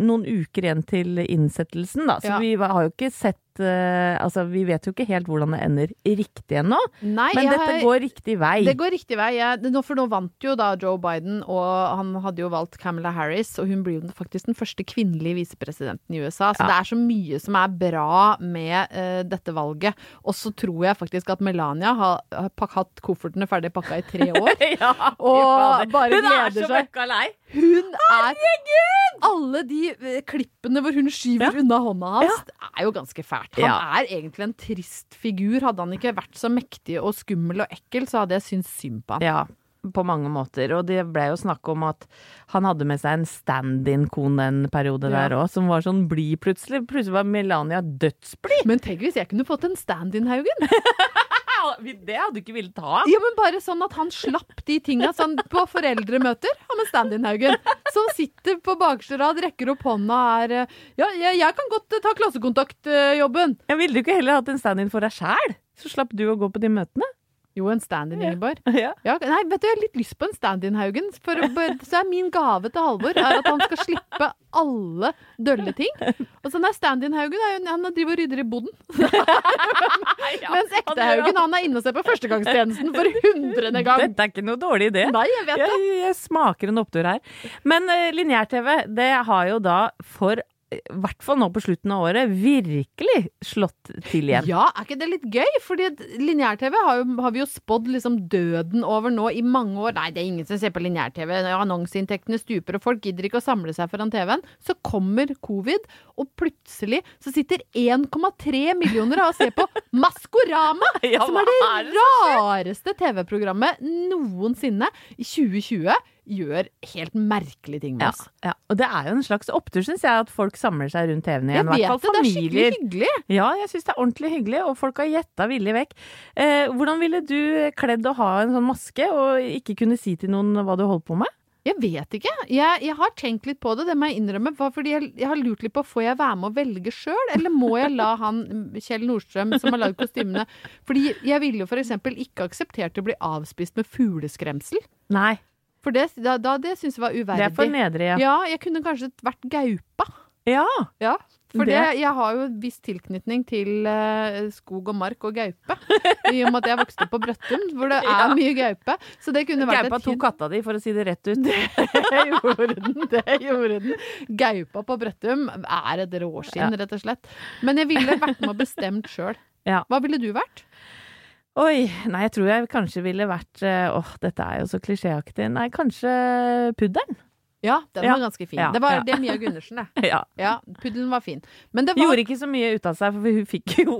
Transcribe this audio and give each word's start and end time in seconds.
noen 0.00 0.24
uker 0.26 0.66
igjen 0.68 0.84
til 0.88 1.18
innsettelsen, 1.24 2.06
da. 2.10 2.18
Så 2.20 2.32
Ja. 2.34 2.38
vi 2.42 2.54
har 2.56 2.82
jo 2.88 2.90
ikke 2.90 3.12
sett 3.12 3.38
eh, 3.60 4.16
Altså, 4.18 4.42
vi 4.50 4.64
vet 4.66 4.82
jo 4.82 4.90
ikke 4.90 5.04
helt 5.06 5.28
hvordan 5.30 5.52
det 5.54 5.60
ender 5.62 5.90
riktig 6.04 6.56
ennå. 6.58 6.78
Men 7.04 7.30
dette 7.52 7.76
går 7.84 8.00
riktig 8.02 8.34
vei. 8.40 8.64
Det 8.66 8.74
går 8.80 8.90
riktig 8.90 9.14
vei. 9.20 9.28
Jeg, 9.36 9.60
for 9.86 9.94
nå 9.94 10.08
vant 10.10 10.42
jo 10.42 10.56
da 10.58 10.72
Joe 10.74 10.98
Biden, 10.98 11.36
og 11.46 11.62
han 12.00 12.10
hadde 12.24 12.42
jo 12.42 12.48
valgt 12.50 12.78
Camilla 12.82 13.12
Harris, 13.14 13.52
og 13.62 13.68
hun 13.70 13.84
blir 13.86 14.00
jo 14.00 14.10
faktisk 14.16 14.46
den 14.50 14.56
første 14.58 14.82
kvinnelige 14.82 15.36
visepresidenten 15.38 16.16
i 16.18 16.24
USA. 16.24 16.50
Så 16.52 16.64
Ja. 16.64 16.66
det 16.66 16.76
er 16.80 16.88
så 16.90 16.98
mye 16.98 17.38
som 17.40 17.54
er 17.60 17.68
bra 17.68 18.36
med 18.40 18.88
eh, 18.90 19.22
dette 19.22 19.54
valget. 19.54 19.94
Og 20.24 20.34
så 20.34 20.50
tror 20.50 20.84
jeg 20.88 20.96
faktisk 20.98 21.30
at 21.30 21.40
Melania 21.40 21.94
har, 21.94 22.20
har 22.34 22.50
hatt 22.74 23.00
koffertene 23.06 23.46
ferdig 23.46 23.70
pakka 23.72 23.98
i 24.02 24.02
tre 24.02 24.32
år. 24.42 24.50
ja, 24.80 24.92
Og 25.20 25.86
bare 25.94 26.10
er 26.10 26.26
gleder 26.26 26.50
seg. 26.58 26.63
Møkka 26.70 27.06
seg. 27.10 27.34
Hun 27.54 27.94
er 28.10 28.34
Alle 29.24 29.62
de 29.68 29.80
eh, 29.94 30.20
klippene 30.26 30.82
hvor 30.84 30.92
hun 30.94 31.06
skyver 31.08 31.46
Ja. 31.52 31.60
unna 31.62 31.78
hånda 31.80 32.12
hans, 32.18 32.44
det 32.44 32.54
er 32.78 32.84
jo 32.84 32.92
ganske 32.92 33.24
fælt. 33.24 33.54
Han 33.56 33.64
Ja. 33.64 33.76
er 34.00 34.06
egentlig 34.10 34.42
en 34.44 34.54
trist 34.54 35.14
figur. 35.14 35.60
Hadde 35.60 35.78
han 35.78 35.92
ikke 35.92 36.14
vært 36.14 36.34
så 36.34 36.50
mektig 36.50 37.00
og 37.00 37.14
skummel 37.14 37.62
og 37.62 37.68
ekkel, 37.70 38.06
så 38.10 38.20
hadde 38.24 38.34
jeg 38.40 38.42
syntes 38.42 38.72
synd 38.80 39.04
på 39.06 39.14
han. 39.14 39.22
Ja, 39.22 39.46
på 39.84 40.04
mange 40.04 40.28
måter. 40.32 40.72
Og 40.78 40.86
det 40.86 41.04
ble 41.12 41.28
jo 41.30 41.36
snakk 41.36 41.68
om 41.68 41.82
at 41.84 42.06
han 42.48 42.64
hadde 42.64 42.84
med 42.86 42.98
seg 43.00 43.12
en 43.20 43.24
stand-in-kone 43.24 44.40
en 44.48 44.68
periode 44.68 45.10
Ja. 45.10 45.28
der 45.28 45.36
òg, 45.36 45.48
som 45.50 45.68
var 45.68 45.80
sånn 45.82 46.08
blid 46.08 46.40
plutselig. 46.40 46.86
Plutselig 46.86 47.12
var 47.12 47.24
Melania 47.24 47.80
dødsblid! 47.82 48.64
Men 48.66 48.78
tenk 48.80 49.00
hvis 49.00 49.14
jeg 49.14 49.28
kunne 49.28 49.44
fått 49.46 49.64
en 49.64 49.76
stand-in, 49.76 50.26
Haugen. 50.26 50.58
Det 51.84 52.16
hadde 52.18 52.36
du 52.36 52.40
ikke 52.42 52.56
villet 52.56 52.80
ha. 52.84 53.02
Ja, 53.10 53.20
men 53.22 53.36
bare 53.38 53.60
sånn 53.64 53.82
at 53.86 53.96
han 53.98 54.10
slapp 54.14 54.60
de 54.68 54.78
tinga 54.84 55.12
sånn 55.16 55.36
på 55.50 55.64
foreldremøter. 55.72 56.54
Han 56.70 56.80
med 56.80 56.90
stand-in, 56.90 57.26
Haugen. 57.28 57.56
Som 57.94 58.08
sitter 58.16 58.58
på 58.64 58.76
bakerste 58.80 59.18
rad, 59.20 59.40
rekker 59.44 59.72
opp 59.74 59.84
hånda 59.86 60.20
og 60.20 60.44
er 60.46 60.56
eh, 60.62 60.78
Ja, 61.00 61.10
jeg, 61.18 61.40
jeg 61.40 61.58
kan 61.58 61.70
godt 61.72 61.96
eh, 61.98 62.02
ta 62.04 62.14
klassekontaktjobben. 62.18 63.58
Jeg 63.70 63.80
ville 63.80 63.96
du 63.96 64.02
ikke 64.04 64.16
heller 64.18 64.40
hatt 64.40 64.50
en 64.52 64.60
stand-in 64.60 64.92
for 64.92 65.04
deg 65.04 65.14
sjæl? 65.14 65.56
Så 65.78 65.90
slapp 65.90 66.12
du 66.14 66.24
å 66.30 66.36
gå 66.38 66.48
på 66.54 66.62
de 66.62 66.70
møtene? 66.70 67.06
Jo, 67.54 67.68
en 67.70 67.80
stand-in, 67.80 68.22
Ingeborg. 68.22 68.58
Ja. 68.84 68.90
Ja, 69.06 69.14
nei, 69.22 69.42
vet 69.46 69.62
du, 69.62 69.66
jeg 69.68 69.76
har 69.76 69.82
litt 69.82 69.98
lyst 69.98 70.16
på 70.18 70.26
en 70.26 70.34
stand-in, 70.34 70.74
Haugen. 70.74 71.10
For, 71.22 71.38
så 71.86 72.00
er 72.00 72.08
min 72.08 72.30
gave 72.34 72.70
til 72.74 72.82
Halvor 72.82 73.14
er 73.14 73.38
at 73.38 73.46
han 73.46 73.62
skal 73.62 73.80
slippe 73.84 74.30
alle 74.54 75.10
dølle 75.38 75.74
ting. 75.78 75.92
Og 76.42 76.50
så 76.50 76.58
er 76.58 76.74
stand-in 76.74 77.14
Haugen 77.14 77.68
han 77.70 77.86
driver 77.94 78.16
og 78.16 78.22
rydder 78.22 78.42
i 78.42 78.46
boden. 78.48 78.74
Mens 80.54 80.74
ekte 80.80 80.98
Haugen 80.98 81.38
han 81.38 81.54
er 81.58 81.68
inne 81.68 81.78
og 81.78 81.86
ser 81.86 81.94
på 81.94 82.04
førstegangstjenesten 82.06 82.90
for 82.94 83.10
hundrede 83.28 83.84
gang. 83.86 84.02
Dette 84.02 84.26
er 84.26 84.32
ikke 84.32 84.46
noe 84.46 84.60
dårlig 84.60 84.90
idé. 84.90 85.06
Nei, 85.14 85.26
jeg 85.30 85.46
vet 85.52 85.62
det. 85.62 85.70
Jeg, 85.70 86.00
jeg 86.08 86.18
smaker 86.24 86.74
en 86.74 86.82
opptur 86.82 87.06
her. 87.06 87.22
Men 87.62 87.86
uh, 87.90 88.08
lineær-TV, 88.18 88.72
det 88.98 89.12
har 89.30 89.52
jo 89.52 89.62
da 89.62 89.78
for 90.16 90.42
i 90.78 90.98
hvert 91.04 91.24
fall 91.24 91.38
nå 91.40 91.48
på 91.54 91.62
slutten 91.64 91.92
av 91.94 92.04
året, 92.08 92.32
virkelig 92.32 93.28
slått 93.44 93.92
til 94.10 94.30
igjen. 94.30 94.48
Ja, 94.48 94.66
er 94.70 94.86
ikke 94.86 94.98
det 95.00 95.10
litt 95.10 95.26
gøy? 95.32 95.58
Fordi 95.64 95.90
lineær-TV 96.20 96.76
har, 96.76 97.04
har 97.24 97.34
vi 97.34 97.42
jo 97.42 97.48
spådd 97.50 97.90
liksom 97.94 98.18
døden 98.32 98.84
over 98.86 99.12
nå 99.14 99.30
i 99.34 99.44
mange 99.44 99.80
år. 99.80 99.96
Nei, 99.98 100.10
det 100.14 100.22
er 100.22 100.30
ingen 100.30 100.48
som 100.48 100.60
ser 100.60 100.74
på 100.74 100.82
lineær-TV. 100.84 101.34
Annonseinntektene 101.54 102.40
stuper, 102.40 102.78
og 102.78 102.86
folk 102.86 103.04
gidder 103.04 103.28
ikke 103.28 103.40
å 103.42 103.44
samle 103.44 103.74
seg 103.76 103.92
foran 103.92 104.12
TV-en. 104.14 104.44
Så 104.64 104.76
kommer 104.86 105.32
covid, 105.44 105.88
og 106.20 106.30
plutselig 106.38 107.02
så 107.22 107.32
sitter 107.34 107.64
1,3 107.74 108.64
millioner 108.78 109.24
av 109.24 109.32
og 109.34 109.38
ser 109.38 109.54
på 109.56 109.66
Maskorama! 110.04 110.90
Ja, 111.04 111.24
som 111.24 111.38
er 111.40 111.44
er 111.44 111.54
er 111.74 111.86
det 111.86 111.94
det 111.94 112.34
rareste 112.34 112.94
TV-programmet 112.98 113.80
noensinne. 113.84 114.90
I 115.18 115.24
2020 115.24 116.13
gjør 116.24 116.68
helt 116.94 117.14
merkelige 117.14 117.84
ting 117.84 117.98
med 117.98 118.08
oss. 118.08 118.24
ja. 118.44 118.54
Og 118.72 118.78
det 118.80 118.88
er 118.88 119.10
jo 119.10 119.16
en 119.18 119.26
slags 119.26 119.50
opptur, 119.52 119.84
syns 119.86 120.04
jeg, 120.06 120.24
at 120.24 120.32
folk 120.32 120.56
samler 120.58 120.90
seg 120.92 121.10
rundt 121.10 121.26
TV-en 121.26 121.52
igjen. 121.52 121.70
Jeg 121.76 121.90
vet 121.90 122.04
det, 122.04 122.14
det 122.16 122.22
er 122.22 122.30
skikkelig 122.30 122.66
hyggelig. 122.78 123.12
Ja, 123.36 123.50
jeg 123.60 123.70
syns 123.72 123.86
det 123.86 123.94
er 123.94 124.02
ordentlig 124.02 124.32
hyggelig, 124.38 124.64
og 124.64 124.76
folk 124.80 125.00
har 125.02 125.10
gjetta 125.12 125.48
villig 125.50 125.76
vekk. 125.76 125.96
Eh, 126.40 126.66
hvordan 126.72 127.00
ville 127.04 127.22
du 127.28 127.40
kledd 127.78 128.08
å 128.08 128.16
ha 128.18 128.32
en 128.42 128.54
sånn 128.56 128.68
maske, 128.68 129.08
og 129.12 129.54
ikke 129.60 129.78
kunne 129.84 130.00
si 130.00 130.16
til 130.20 130.32
noen 130.34 130.64
hva 130.64 130.78
du 130.80 130.86
holdt 130.88 131.06
på 131.10 131.18
med? 131.20 131.30
Jeg 131.64 131.78
vet 131.80 132.16
ikke. 132.18 132.32
Jeg, 132.52 132.80
jeg 132.84 132.94
har 132.98 133.12
tenkt 133.16 133.46
litt 133.48 133.58
på 133.64 133.72
det, 133.78 133.86
det 133.88 133.96
må 133.96 134.10
jeg 134.10 134.20
innrømme. 134.20 134.52
Fordi 134.58 134.92
jeg, 134.92 135.08
jeg 135.16 135.30
har 135.30 135.40
lurt 135.40 135.64
litt 135.64 135.72
på 135.72 135.84
får 135.94 136.02
jeg 136.04 136.18
være 136.20 136.36
med 136.42 136.50
å 136.50 136.56
velge 136.58 136.92
sjøl, 136.92 137.30
eller 137.32 137.54
må 137.54 137.70
jeg 137.80 137.94
la 137.96 138.10
han 138.20 138.42
Kjell 138.76 139.06
Nordstrøm 139.08 139.56
som 139.56 139.72
har 139.72 139.80
lagd 139.80 139.96
kostymene 140.00 140.44
Fordi 140.88 141.14
jeg 141.24 141.40
ville 141.40 141.64
jo 141.64 141.80
eksempel 141.80 142.18
ikke 142.20 142.50
akseptert 142.50 143.00
å 143.00 143.06
bli 143.06 143.16
avspist 143.16 143.78
med 143.80 143.88
fugleskremsel. 143.88 144.84
Nei. 145.14 145.38
For 145.84 145.92
det, 145.94 146.08
da, 146.24 146.38
da, 146.40 146.56
det 146.58 146.74
syns 146.80 146.96
jeg 146.98 147.04
var 147.04 147.12
uverdig. 147.14 147.38
Det 147.44 147.46
er 147.50 147.56
for 147.60 147.70
nedre, 147.70 148.10
ja. 148.14 148.18
Ja, 148.22 148.34
jeg 148.48 148.60
kunne 148.64 148.80
kanskje 148.84 149.12
vært 149.24 149.44
gaupa. 149.52 150.08
Ja, 150.48 150.66
Ja, 151.00 151.14
for 151.54 151.64
det, 151.70 151.76
jeg 151.96 152.10
har 152.16 152.32
jo 152.34 152.40
en 152.48 152.56
viss 152.60 152.80
tilknytning 152.82 153.44
til 153.46 153.86
uh, 153.86 154.40
skog 154.52 154.88
og 154.90 154.96
mark 154.98 155.22
og 155.24 155.36
gaupe. 155.38 155.76
I 156.32 156.40
og 156.44 156.50
med 156.50 156.58
at 156.64 156.66
jeg 156.72 156.78
vokste 156.80 157.06
på 157.12 157.20
Brøttum, 157.22 157.62
hvor 157.78 157.92
det 157.92 158.00
er 158.02 158.10
Ja. 158.10 158.26
mye 158.34 158.50
gaupe. 158.58 158.96
Så 159.22 159.32
det 159.32 159.44
kunne 159.48 159.68
vært 159.70 159.86
Gaupa 159.86 160.00
tok 160.02 160.18
katta 160.24 160.48
di, 160.50 160.60
for 160.66 160.74
å 160.76 160.82
si 160.82 160.92
det 160.96 161.06
rett 161.06 161.30
ut. 161.30 161.46
Det 162.10 162.24
gjorde 162.32 162.74
den. 162.74 163.06
det 163.14 163.38
gjorde 163.46 163.78
den. 163.86 163.94
Gaupa 164.42 164.82
på 164.90 164.98
Brøttum 165.04 165.46
er 165.54 166.04
et 166.08 166.18
råskinn, 166.24 166.74
Ja. 166.74 166.82
rett 166.82 166.92
og 166.98 167.04
slett. 167.06 167.30
Men 167.62 167.78
jeg 167.80 167.88
ville 167.94 168.18
vært 168.18 168.40
med 168.42 168.50
og 168.50 168.58
bestemt 168.60 169.08
sjøl. 169.14 169.38
Ja. 169.64 169.84
Hva 169.88 170.02
ville 170.04 170.18
du 170.20 170.28
vært? 170.36 170.66
Oi, 171.54 171.84
nei, 172.10 172.24
jeg 172.26 172.32
tror 172.34 172.48
jeg 172.50 172.66
kanskje 172.72 173.04
ville 173.04 173.28
vært 173.30 173.62
eh, 173.62 173.86
Åh, 173.94 174.16
dette 174.24 174.42
er 174.42 174.64
jo 174.64 174.70
så 174.72 174.80
klisjéaktig. 174.82 175.46
Nei, 175.54 175.68
kanskje 175.74 176.10
puddelen. 176.78 177.20
Ja, 177.64 177.78
den 177.96 178.04
Ja. 178.04 178.12
var 178.18 178.26
ganske 178.26 178.44
fin. 178.46 178.58
Ja, 178.58 178.72
Det 178.74 178.80
var 178.82 178.90
ja. 178.98 179.02
det 179.06 179.14
Mia 179.22 179.36
Gundersen, 179.40 179.78
det. 179.78 180.02
Ja. 180.10 180.18
Ja, 180.36 180.58
puddelen 180.82 181.08
var 181.08 181.20
fin. 181.24 181.40
Men 181.72 181.86
det 181.86 181.94
var 181.96 182.02
Gjorde 182.10 182.24
ikke 182.26 182.36
så 182.36 182.48
mye 182.50 182.74
ut 182.74 182.84
av 182.90 182.98
seg, 182.98 183.14
for 183.14 183.38
hun 183.38 183.46
fikk 183.48 183.76
jo 183.86 183.94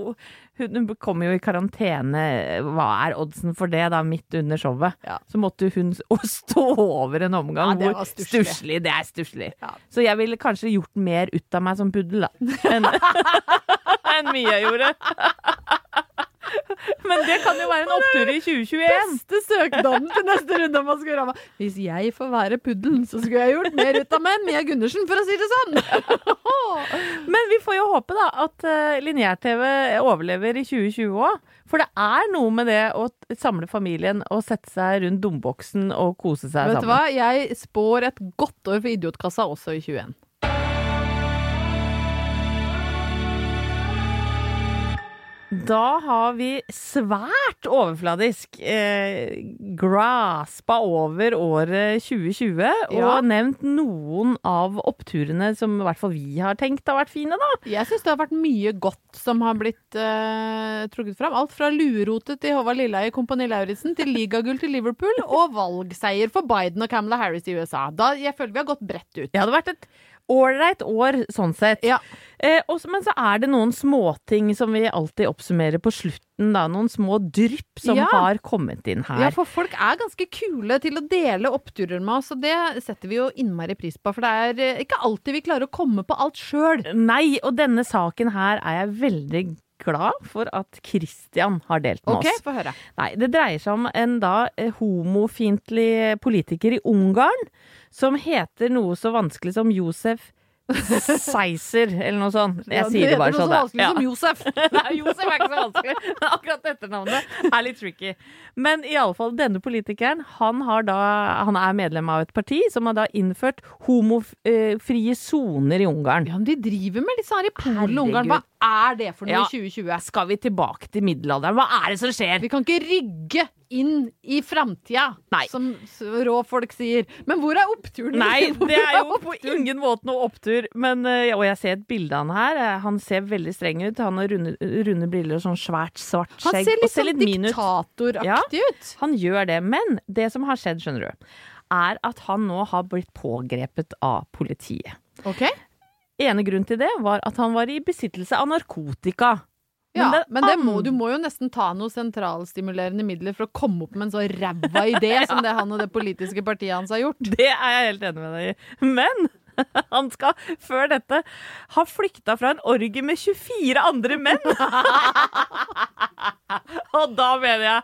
Hun 0.59 0.85
kom 1.01 1.23
jo 1.25 1.31
i 1.33 1.39
karantene. 1.39 2.25
Hva 2.75 2.85
er 3.07 3.15
oddsen 3.19 3.55
for 3.57 3.67
det, 3.71 3.87
da, 3.91 4.03
midt 4.05 4.35
under 4.37 4.59
showet? 4.61 4.93
Ja. 5.03 5.17
Så 5.31 5.39
måtte 5.41 5.71
hun 5.73 5.95
stå 5.95 6.65
over 6.77 7.25
en 7.25 7.33
omgang. 7.39 7.73
Ja, 7.73 7.79
det 7.79 7.89
hvor 7.89 7.97
var 8.03 8.11
stusslig. 8.11 8.45
stusslig. 8.45 8.77
Det 8.85 8.91
er 8.93 9.03
stusslig. 9.09 9.49
Ja. 9.63 9.73
Så 9.89 10.03
jeg 10.05 10.15
ville 10.21 10.37
kanskje 10.37 10.71
gjort 10.75 10.93
mer 10.95 11.31
ut 11.33 11.55
av 11.57 11.65
meg 11.65 11.79
som 11.81 11.91
puddel, 11.91 12.27
da. 12.27 12.31
Enn 12.75 12.85
enn 14.15 14.31
Mia 14.35 14.59
gjorde. 14.63 14.93
Men 17.09 17.23
det 17.27 17.37
kan 17.43 17.59
jo 17.59 17.67
være 17.69 17.85
en 17.85 17.93
opptur 17.95 18.31
i 18.31 18.37
2021. 18.43 18.83
beste 18.85 19.41
søknaden 19.47 20.07
til 20.11 20.27
neste 20.27 20.59
runde 20.61 20.81
av 20.81 20.87
Maskorama. 20.89 21.35
Hvis 21.61 21.79
jeg 21.81 22.13
får 22.15 22.31
være 22.33 22.59
puddelen, 22.61 23.03
så 23.09 23.21
skulle 23.21 23.45
jeg 23.45 23.55
gjort 23.55 23.77
mer 23.79 23.99
ut 24.01 24.17
av 24.17 24.23
meg 24.25 24.39
enn 24.39 24.47
Mia 24.49 24.63
Gundersen, 24.67 25.07
for 25.09 25.21
å 25.21 25.25
si 25.27 25.37
det 25.41 25.49
sånn. 25.53 25.79
Men 27.33 27.51
vi 27.51 27.61
får 27.63 27.77
jo 27.79 27.89
håpe 27.93 28.17
da 28.17 28.29
at 28.45 28.67
uh, 28.67 28.97
lineær-TV 29.03 29.63
overlever 30.01 30.61
i 30.61 30.65
2020 30.67 31.21
òg. 31.29 31.53
For 31.69 31.81
det 31.81 31.87
er 31.97 32.29
noe 32.33 32.51
med 32.53 32.69
det 32.69 32.83
å 32.97 33.07
samle 33.39 33.69
familien 33.69 34.21
og 34.29 34.43
sette 34.45 34.69
seg 34.71 35.01
rundt 35.05 35.23
domboksen 35.23 35.89
og 35.95 36.13
kose 36.21 36.51
seg 36.51 36.69
Vet 36.69 36.85
du 36.85 36.91
hva? 36.91 37.05
Jeg 37.09 37.57
spår 37.57 38.11
et 38.11 38.21
godt 38.37 38.69
år 38.69 38.83
for 38.83 38.91
Idiotkassa 38.91 39.47
også 39.49 39.73
i 39.79 39.81
21. 39.81 40.13
Da 45.67 45.99
har 46.03 46.33
vi 46.37 46.49
svært 46.73 47.67
overfladisk 47.69 48.57
eh, 48.59 49.35
graspa 49.79 50.77
over 50.83 51.35
året 51.37 52.01
2020 52.03 52.59
og 52.91 52.95
Ja. 52.97 53.21
nevnt 53.21 53.61
noen 53.63 54.35
av 54.43 54.75
oppturene 54.83 55.53
som 55.55 55.77
i 55.79 55.83
hvert 55.85 55.99
fall 56.01 56.11
vi 56.15 56.39
har 56.43 56.55
tenkt 56.59 56.85
har 56.87 56.99
vært 56.99 57.13
fine, 57.13 57.37
da. 57.39 57.49
Jeg 57.69 57.85
syns 57.87 58.03
det 58.03 58.11
har 58.13 58.19
vært 58.25 58.35
mye 58.35 58.73
godt 58.79 59.15
som 59.21 59.41
har 59.41 59.55
blitt 59.55 59.95
eh, 59.95 60.87
trukket 60.93 61.17
fram. 61.17 61.33
Alt 61.33 61.51
fra 61.55 61.69
lurotet 61.73 62.41
til 62.41 62.57
Håvard 62.57 62.77
Lilleheie, 62.81 63.13
Kompani 63.15 63.47
Lauritzen, 63.47 63.95
til 63.95 64.11
ligagull 64.11 64.59
til 64.59 64.73
Liverpool 64.75 65.23
og 65.25 65.53
valgseier 65.55 66.29
for 66.33 66.41
Biden 66.49 66.81
og 66.83 66.89
Camilla 66.91 67.17
Harris 67.21 67.47
i 67.47 67.55
USA. 67.55 67.87
Da, 67.95 68.13
jeg 68.19 68.35
føler 68.35 68.51
vi 68.53 68.63
har 68.63 68.71
gått 68.73 68.85
bredt 68.85 69.13
ut. 69.23 69.29
Det 69.31 69.39
hadde 69.39 69.55
vært 69.55 69.71
et 69.75 69.87
ålreit 70.31 70.81
år 70.85 71.23
sånn 71.33 71.53
sett. 71.55 71.83
Ja. 71.85 71.99
Eh, 72.39 72.61
også, 72.67 72.89
men 72.91 73.03
så 73.05 73.13
er 73.15 73.39
det 73.43 73.49
noen 73.49 73.71
småting 73.73 74.49
som 74.57 74.73
vi 74.75 74.83
alltid 74.89 75.27
oppsummerer 75.29 75.79
på 75.81 75.91
slutten, 75.93 76.51
da. 76.53 76.65
Noen 76.71 76.89
små 76.91 77.19
drypp 77.31 77.79
som 77.79 77.95
Ja. 77.97 78.05
har 78.11 78.37
kommet 78.43 78.87
inn 78.91 79.03
her. 79.07 79.21
Ja, 79.21 79.29
for 79.31 79.45
folk 79.45 79.73
er 79.73 79.95
ganske 80.01 80.25
kule 80.29 80.79
til 80.83 80.97
å 80.99 81.07
dele 81.07 81.51
oppturer 81.53 82.01
med 82.01 82.17
oss, 82.17 82.31
og 82.35 82.41
det 82.41 82.55
setter 82.83 83.07
vi 83.07 83.15
jo 83.21 83.29
innmari 83.37 83.75
pris 83.77 83.97
på. 83.97 84.13
For 84.13 84.21
det 84.21 84.31
er 84.31 84.59
eh, 84.75 84.81
ikke 84.83 84.99
alltid 85.01 85.33
vi 85.33 85.41
klarer 85.47 85.67
å 85.69 85.71
komme 85.71 86.03
på 86.03 86.17
alt 86.17 86.35
sjøl. 86.41 86.83
Nei, 86.93 87.39
og 87.43 87.55
denne 87.55 87.85
saken 87.87 88.33
her 88.35 88.59
er 88.65 88.81
jeg 88.85 88.97
veldig 89.05 89.45
glad 89.85 90.13
for 90.23 90.47
at 90.55 90.79
Christian 90.87 91.61
har 91.67 91.81
delt 91.83 91.99
med 92.07 92.15
OK, 92.15 92.25
oss. 92.31 92.41
få 92.41 92.53
høre. 92.55 92.71
Nei, 92.97 93.09
det 93.19 93.27
dreier 93.33 93.59
seg 93.59 93.73
om 93.73 93.87
en 93.93 94.19
da 94.23 94.47
eh, 94.57 94.71
homofiendtlig 94.79 96.19
politiker 96.23 96.77
i 96.77 96.81
Ungarn 96.87 97.47
som 97.95 98.17
heter 98.19 98.73
noe 98.75 98.97
så 98.99 99.13
vanskelig 99.15 99.53
som 99.55 99.71
Josef 99.71 100.31
Seiser, 100.65 101.91
eller 102.01 102.17
noe 102.17 102.31
sånt. 102.33 102.63
Jeg 102.65 102.79
Ja, 102.79 102.85
sier 102.89 103.11
det 103.11 103.17
bare 103.21 103.35
sånn. 103.37 103.51
Det 103.51 103.53
heter 103.53 103.61
noe 103.61 103.61
så 103.61 103.61
vanskelig 103.61 103.83
Ja. 103.83 103.89
som 103.93 104.01
Josef. 104.01 104.39
Nei, 104.75 104.93
Josef 104.97 105.25
er 105.29 105.35
ikke 105.35 105.49
så 105.51 105.59
vanskelig. 105.59 105.95
Akkurat 106.35 106.69
etternavnet 106.71 107.35
er 107.51 107.65
litt 107.67 107.77
tricky. 107.77 108.13
Men 108.57 108.81
i 108.89 108.95
alle 108.97 109.13
fall, 109.13 109.35
denne 109.37 109.61
politikeren, 109.61 110.23
han, 110.39 110.63
har 110.65 110.87
da, 110.87 110.95
han 111.45 111.59
er 111.61 111.77
medlem 111.77 112.09
av 112.09 112.23
et 112.25 112.33
parti 112.33 112.63
som 112.73 112.89
har 112.89 112.97
da 112.97 113.05
innført 113.13 113.61
homofrie 113.85 115.13
soner 115.19 115.85
i 115.85 115.87
Ungarn. 115.89 116.25
Ja, 116.31 116.39
men 116.39 116.47
de 116.49 116.57
driver 116.65 117.05
med 117.05 117.19
litt 117.21 117.29
sånn 117.29 117.43
her 117.43 117.51
i 117.51 117.55
Polen 117.61 117.99
og 118.01 118.07
Ungarn. 118.09 118.31
Hva 118.33 118.41
er 118.65 118.97
det 119.03 119.11
for 119.19 119.29
noe 119.29 119.37
Ja. 119.37 119.43
i 119.45 119.53
2020? 119.53 120.01
Skal 120.09 120.27
vi 120.33 120.37
tilbake 120.49 120.89
til 120.89 121.05
middelalderen? 121.05 121.55
Hva 121.61 121.67
er 121.83 121.93
det 121.93 121.99
som 122.01 122.09
skjer? 122.09 122.39
Vi 122.41 122.49
kan 122.49 122.65
ikke 122.65 122.81
rygge 122.89 123.47
inn 123.69 124.11
i 124.23 124.41
framtida, 124.45 125.15
som 125.49 125.71
rå 125.99 126.35
folk 126.45 126.71
sier. 126.75 127.05
Men 127.25 127.39
hvor 127.41 127.57
er 127.57 127.71
oppturen? 127.73 128.17
Nei, 128.21 128.51
det 128.69 128.77
er 128.77 128.99
jo 129.01 129.17
på 129.23 129.33
ingen 129.55 129.79
måte 129.81 130.05
noe 130.09 130.27
opptur. 130.27 130.67
Men, 130.75 131.05
eh, 131.09 131.31
og 131.35 131.43
jeg 131.47 131.57
ser 131.61 131.75
et 131.77 131.87
bilde 131.87 132.13
av 132.15 132.27
han 132.27 132.35
her. 132.35 132.61
Eh, 132.75 132.79
Han 132.85 132.99
ser 132.99 133.21
veldig 133.21 133.53
streng 133.55 133.83
ut. 133.87 133.97
Han 133.97 134.17
har 134.21 134.27
runde, 134.31 134.55
runde 134.61 135.09
briller 135.09 135.35
og 135.39 135.45
sånn 135.47 135.57
svært, 135.59 135.97
svart 135.97 136.29
Han 136.43 136.59
ser 136.63 136.81
litt 136.83 136.91
sånn 136.93 137.09
ut. 137.13 137.19
diktatoraktig 137.25 138.59
Ja. 138.61 138.69
ut. 138.69 138.95
Han 139.01 139.17
gjør 139.17 139.47
det. 139.47 139.61
Men 139.63 139.99
det 140.07 140.31
som 140.31 140.43
har 140.43 140.55
skjedd, 140.55 140.81
skjønner 140.83 141.09
du, 141.11 141.25
er 141.71 141.97
at 142.03 142.19
han 142.27 142.47
nå 142.47 142.65
har 142.69 142.83
blitt 142.83 143.11
pågrepet 143.17 143.93
av 144.05 144.27
politiet. 144.31 144.93
Ok? 145.25 145.41
Ene 146.21 146.43
grunn 146.47 146.63
til 146.67 146.77
det 146.79 146.91
var 147.03 147.19
at 147.27 147.35
han 147.41 147.53
var 147.53 147.67
i 147.67 147.79
besittelse 147.83 148.37
av 148.37 148.47
narkotika. 148.47 149.41
Ja, 149.95 150.09
den 150.11 150.23
men 150.35 150.43
det 150.49 150.57
må, 150.59 150.73
du 150.83 150.91
må 150.95 151.07
jo 151.13 151.17
nesten 151.23 151.47
ta 151.53 151.69
noen 151.77 151.91
sentralstimulerende 151.93 153.03
midler 153.07 153.33
for 153.37 153.43
å 153.47 153.53
komme 153.55 153.83
opp 153.87 153.95
med 153.95 154.03
en 154.09 154.13
så 154.17 154.21
ræva 154.31 154.83
idé 154.91 155.13
som 155.29 155.37
det 155.45 155.53
han 155.55 155.71
og 155.71 155.79
det 155.81 155.89
politiske 155.93 156.43
partiet 156.45 156.75
hans 156.75 156.91
har 156.93 157.01
gjort. 157.05 157.19
Det 157.35 157.47
er 157.47 157.69
jeg 157.77 157.87
helt 157.91 158.03
enig 158.09 158.21
med 158.23 158.31
deg 158.35 158.43
i. 158.51 158.53
Men 158.99 159.17
han 159.95 160.05
skal 160.13 160.33
før 160.63 160.85
dette 160.91 161.17
ha 161.75 161.81
flykta 161.87 162.35
fra 162.39 162.47
en 162.55 162.63
orgie 162.67 163.03
med 163.05 163.17
24 163.21 163.79
andre 163.91 164.15
menn! 164.21 164.45
Og 166.99 167.05
da 167.17 167.29
mener 167.41 167.65
jeg 167.69 167.81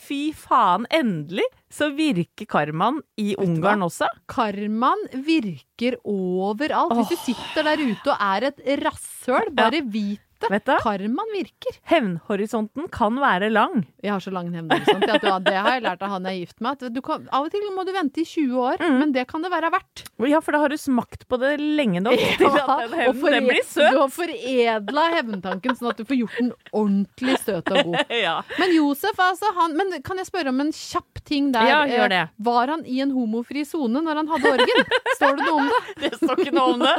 Fy 0.00 0.32
faen, 0.34 0.86
endelig 0.90 1.44
så 1.70 1.90
virker 1.94 2.46
karmaen 2.50 3.02
i 3.20 3.34
Ungarn 3.38 3.84
også. 3.84 4.08
Karmaen 4.32 5.02
virker 5.26 5.98
overalt. 6.08 6.94
Hvis 6.96 7.12
du 7.12 7.18
sitter 7.28 7.62
der 7.68 7.78
ute 7.84 8.08
og 8.14 8.16
er 8.16 8.40
et 8.48 8.58
rasshøl, 8.80 9.52
bare 9.54 9.82
vit 9.92 10.24
det. 10.40 10.50
Vet 10.54 10.64
du? 10.66 10.74
Karmaen 10.82 11.32
virker. 11.34 11.78
Hevnhorisonten 11.92 12.88
kan 12.92 13.16
være 13.20 13.50
lang. 13.52 13.84
Jeg 14.02 14.12
har 14.14 14.20
så 14.24 14.32
lang 14.34 14.50
hevnhorisont. 14.54 15.04
Ja, 15.06 15.38
Det 15.38 15.54
har 15.54 15.70
jeg 15.76 15.82
lært 15.84 16.02
av 16.02 16.10
han 16.14 16.24
jeg 16.28 16.32
er 16.36 16.40
gift 16.46 16.60
med. 16.64 16.84
Du 16.94 17.00
kan, 17.04 17.28
av 17.32 17.46
og 17.46 17.50
til 17.52 17.66
må 17.76 17.84
du 17.86 17.92
vente 17.92 18.20
i 18.22 18.24
20 18.24 18.56
år, 18.58 18.76
Mm. 18.80 18.98
men 18.98 19.12
det 19.12 19.26
kan 19.28 19.42
det 19.42 19.50
være 19.52 19.70
verdt. 19.70 20.04
Ja, 20.28 20.40
for 20.40 20.52
da 20.52 20.58
har 20.64 20.68
du 20.68 20.76
smakt 20.76 21.26
på 21.28 21.38
det 21.40 21.58
lenge 21.60 22.00
nok 22.02 22.16
til 22.18 22.46
at 22.46 22.66
den 22.80 22.96
hevnen 22.98 23.32
den 23.32 23.46
blir 23.48 23.64
Du 23.90 23.98
har 24.00 24.08
foredla 24.08 25.04
hevntanken 25.16 25.76
sånn 25.78 25.90
at 25.90 25.96
du 25.96 26.04
får 26.04 26.16
gjort 26.22 26.38
den 26.38 26.52
ordentlig 26.72 27.38
søt 27.44 27.70
og 27.70 27.84
god. 27.84 27.98
Ja. 28.20 28.42
Men 28.58 28.74
Josef, 28.74 29.16
altså, 29.18 29.52
han 29.56 29.76
Men 29.76 30.02
kan 30.02 30.16
jeg 30.18 30.26
spørre 30.26 30.48
om 30.52 30.60
en 30.60 30.72
kjapp 30.72 31.22
ting 31.24 31.52
der? 31.52 31.66
Ja, 31.68 31.80
gjør 31.86 32.08
det. 32.12 32.20
Eh, 32.20 32.34
Var 32.50 32.68
han 32.74 32.84
i 32.86 33.00
en 33.00 33.10
homofri 33.14 33.64
sone 33.64 34.02
når 34.02 34.16
han 34.22 34.28
hadde 34.28 34.50
orgen? 34.56 34.84
Står 35.16 35.36
det 35.38 35.46
noe 35.46 35.60
om 35.60 35.68
det? 35.70 35.80
Det 36.10 36.12
står 36.18 36.40
ikke 36.44 36.54
noe 36.56 36.74
om 36.74 36.80
det. 36.80 36.96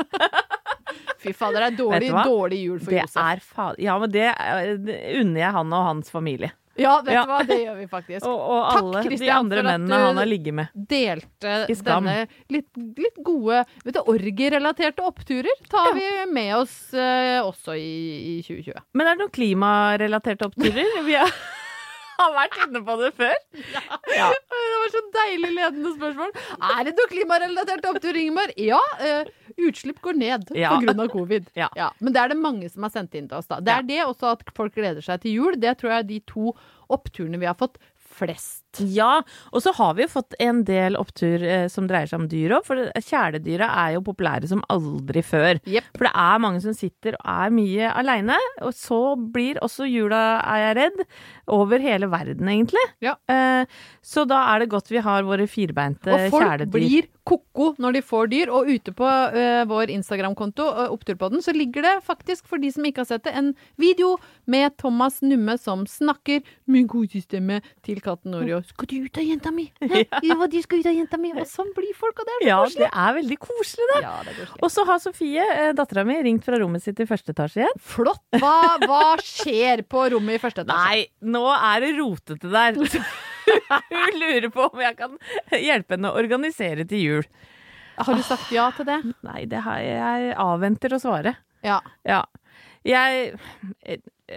Fy 1.22 1.32
fader, 1.38 1.62
det 1.62 1.68
er 1.74 1.78
dårlig, 1.78 2.10
dårlig 2.26 2.60
jul 2.66 2.80
for 2.82 2.92
Det 2.92 3.02
Josef. 3.04 3.16
Er 3.32 3.44
fader 3.44 3.82
Ja, 3.84 3.98
men 4.02 4.12
det 4.14 4.28
eh, 4.32 5.20
unner 5.22 5.40
jeg 5.46 5.56
han 5.60 5.74
og 5.78 5.88
hans 5.90 6.12
familie. 6.14 6.52
Ja, 6.80 7.02
vet 7.04 7.14
Ja. 7.14 7.24
du 7.28 7.32
hva, 7.34 7.40
det 7.46 7.58
gjør 7.60 7.76
vi 7.82 7.86
faktisk. 7.92 8.26
Og, 8.32 8.40
og 8.40 8.62
Takk, 8.72 8.78
alle 9.04 9.18
de 9.20 9.30
andre 9.36 9.64
mennene 9.68 9.98
han 10.06 10.20
har 10.22 10.30
ligget 10.30 10.56
med. 10.56 10.70
Delte 10.74 11.56
denne 11.68 12.14
litt, 12.54 12.70
litt 12.98 13.20
gode 13.28 13.66
vet 13.84 13.98
du, 13.98 14.00
orgierelaterte 14.14 15.04
oppturer 15.04 15.66
tar 15.70 15.92
vi 15.98 16.08
med 16.32 16.54
oss 16.62 16.76
uh, 16.96 17.44
også 17.44 17.76
i, 17.76 18.38
i 18.38 18.42
2020. 18.48 18.86
Men 18.96 19.08
er 19.12 19.18
det 19.20 19.26
noen 19.26 19.36
klimarelaterte 19.36 20.48
oppturer? 20.48 20.96
Vi 21.06 21.18
har, 21.20 21.36
har 22.22 22.34
vært 22.38 22.58
inne 22.66 22.82
på 22.88 22.96
det 23.02 23.12
før. 23.20 23.36
Ja. 24.12 24.28
Det 24.32 24.80
var 24.82 24.92
så 24.94 25.02
deilig 25.14 25.50
ledende 25.56 25.92
spørsmål. 25.96 26.32
Er 26.72 26.88
det 26.88 26.94
noe 26.98 27.10
klimarelatert 27.12 27.86
opptur, 27.92 28.18
Ingeborg? 28.20 28.54
Ja. 28.60 28.80
Uh, 29.00 29.30
utslipp 29.68 30.02
går 30.04 30.18
ned 30.20 30.52
Ja. 30.58 30.74
av 30.76 31.08
covid. 31.14 31.48
Ja. 31.58 31.70
Men 32.00 32.14
det 32.16 32.22
er 32.24 32.34
det 32.34 32.40
mange 32.42 32.70
som 32.72 32.84
har 32.88 32.94
sendt 32.94 33.16
inn 33.18 33.30
til 33.32 33.38
oss, 33.40 33.48
da. 33.52 33.60
Det 33.64 33.74
er 33.76 33.88
det 33.88 34.02
også 34.06 34.34
at 34.36 34.44
folk 34.58 34.76
gleder 34.76 35.04
seg 35.06 35.22
til 35.24 35.38
jul. 35.38 35.60
Det 35.62 35.78
tror 35.80 35.96
jeg 35.96 36.04
er 36.06 36.10
de 36.12 36.20
to 36.34 36.54
oppturene 36.92 37.40
vi 37.42 37.48
har 37.50 37.58
fått 37.60 37.80
flest 38.18 38.61
Ja, 38.80 39.22
og 39.52 39.64
så 39.66 39.74
har 39.76 39.96
vi 39.98 40.06
jo 40.06 40.12
fått 40.14 40.36
en 40.40 40.64
del 40.68 40.96
opptur 41.00 41.44
eh, 41.44 41.68
som 41.72 41.90
dreier 41.90 42.10
seg 42.10 42.22
om 42.22 42.30
dyr 42.32 42.56
òg, 42.58 42.66
for 42.68 42.80
kjæledyra 42.96 43.68
er 43.84 43.96
jo 43.98 44.04
populære 44.08 44.50
som 44.52 44.64
aldri 44.72 45.24
før. 45.26 45.60
Yep. 45.68 45.92
For 45.98 46.08
det 46.08 46.14
er 46.24 46.44
mange 46.46 46.64
som 46.64 46.76
sitter 46.78 47.18
og 47.20 47.28
er 47.36 47.56
mye 47.56 47.92
aleine, 48.02 48.40
og 48.64 48.76
så 48.78 49.02
blir 49.20 49.60
også 49.66 49.90
jula, 49.90 50.24
er 50.46 50.66
jeg 50.66 50.78
redd, 50.80 51.06
over 51.52 51.84
hele 51.84 52.08
verden, 52.12 52.48
egentlig. 52.48 52.84
Ja. 53.04 53.18
Eh, 53.32 53.66
så 54.02 54.24
da 54.30 54.44
er 54.54 54.64
det 54.64 54.72
godt 54.72 54.92
vi 54.92 55.02
har 55.04 55.26
våre 55.28 55.48
firbeinte 55.50 56.12
Og 56.14 56.32
folk 56.34 56.46
kjæledyr. 56.46 56.72
blir 56.74 57.10
ko-ko 57.28 57.72
når 57.82 57.98
de 57.98 58.02
får 58.06 58.32
dyr. 58.32 58.52
Og 58.54 58.70
ute 58.72 58.94
på 58.96 59.08
eh, 59.08 59.64
vår 59.70 59.92
Instagram-konto, 59.94 60.66
uh, 60.66 60.88
Oppturpodden, 60.94 61.44
så 61.44 61.54
ligger 61.56 61.86
det 61.86 61.96
faktisk, 62.08 62.48
for 62.50 62.62
de 62.62 62.72
som 62.74 62.86
ikke 62.88 63.04
har 63.04 63.12
sett 63.12 63.26
det, 63.28 63.36
en 63.38 63.54
video 63.82 64.16
med 64.50 64.78
Thomas 64.82 65.22
Numme 65.26 65.58
som 65.62 65.86
snakker 65.90 66.42
med 66.72 66.90
kodestemme 66.92 67.62
til 67.86 68.02
katten 68.04 68.36
Oreo. 68.38 68.61
'Skal 68.64 68.88
du 68.88 68.96
ut 69.06 69.18
av 69.18 69.24
jenta 69.24 69.52
mi?' 69.52 69.72
Hæ? 69.82 70.04
Ja, 70.24 70.48
de 70.48 70.62
skal 70.64 70.80
ut 70.82 70.90
av 70.90 70.96
jenta 70.98 71.18
mi. 71.22 71.32
Og 71.34 71.48
sånn 71.50 71.72
blir 71.76 71.94
folk, 71.98 72.20
og 72.20 72.28
det 72.30 72.36
er 72.36 72.42
så 72.42 72.48
Ja, 72.48 72.60
det 72.84 72.90
er 72.92 73.16
veldig 73.20 73.38
koselig, 73.42 73.88
det. 73.94 74.02
Ja, 74.06 74.16
det. 74.28 74.48
Og 74.62 74.72
så 74.74 74.86
har 74.88 75.02
Sofie, 75.04 75.44
eh, 75.44 75.72
dattera 75.78 76.06
mi, 76.08 76.20
ringt 76.24 76.46
fra 76.48 76.60
rommet 76.62 76.84
sitt 76.84 77.00
i 77.00 77.08
første 77.10 77.36
etasje 77.36 77.64
igjen. 77.64 77.82
Flott. 77.82 78.24
Hva, 78.42 78.78
hva 78.86 79.16
skjer 79.24 79.84
på 79.90 80.08
rommet 80.16 80.40
i 80.40 80.44
første 80.44 80.66
etasje? 80.66 80.88
Nei, 80.88 81.32
nå 81.34 81.46
er 81.58 81.86
det 81.86 81.94
rotete 82.00 82.52
der. 82.52 82.78
Hun 83.92 84.20
lurer 84.22 84.52
på 84.54 84.68
om 84.70 84.84
jeg 84.84 84.98
kan 85.00 85.18
hjelpe 85.58 85.98
henne 85.98 86.12
å 86.12 86.20
organisere 86.20 86.86
til 86.88 87.02
jul. 87.02 87.32
Har 88.02 88.18
du 88.18 88.24
sagt 88.26 88.52
ja 88.54 88.70
til 88.76 88.88
det? 88.88 89.00
Nei, 89.26 89.46
det 89.50 89.64
har 89.66 89.82
jeg, 89.82 89.98
jeg 89.98 90.36
avventer 90.42 90.96
å 90.96 91.02
svare. 91.02 91.36
Ja. 91.66 91.82
Ja. 92.08 92.24
Jeg, 92.88 93.36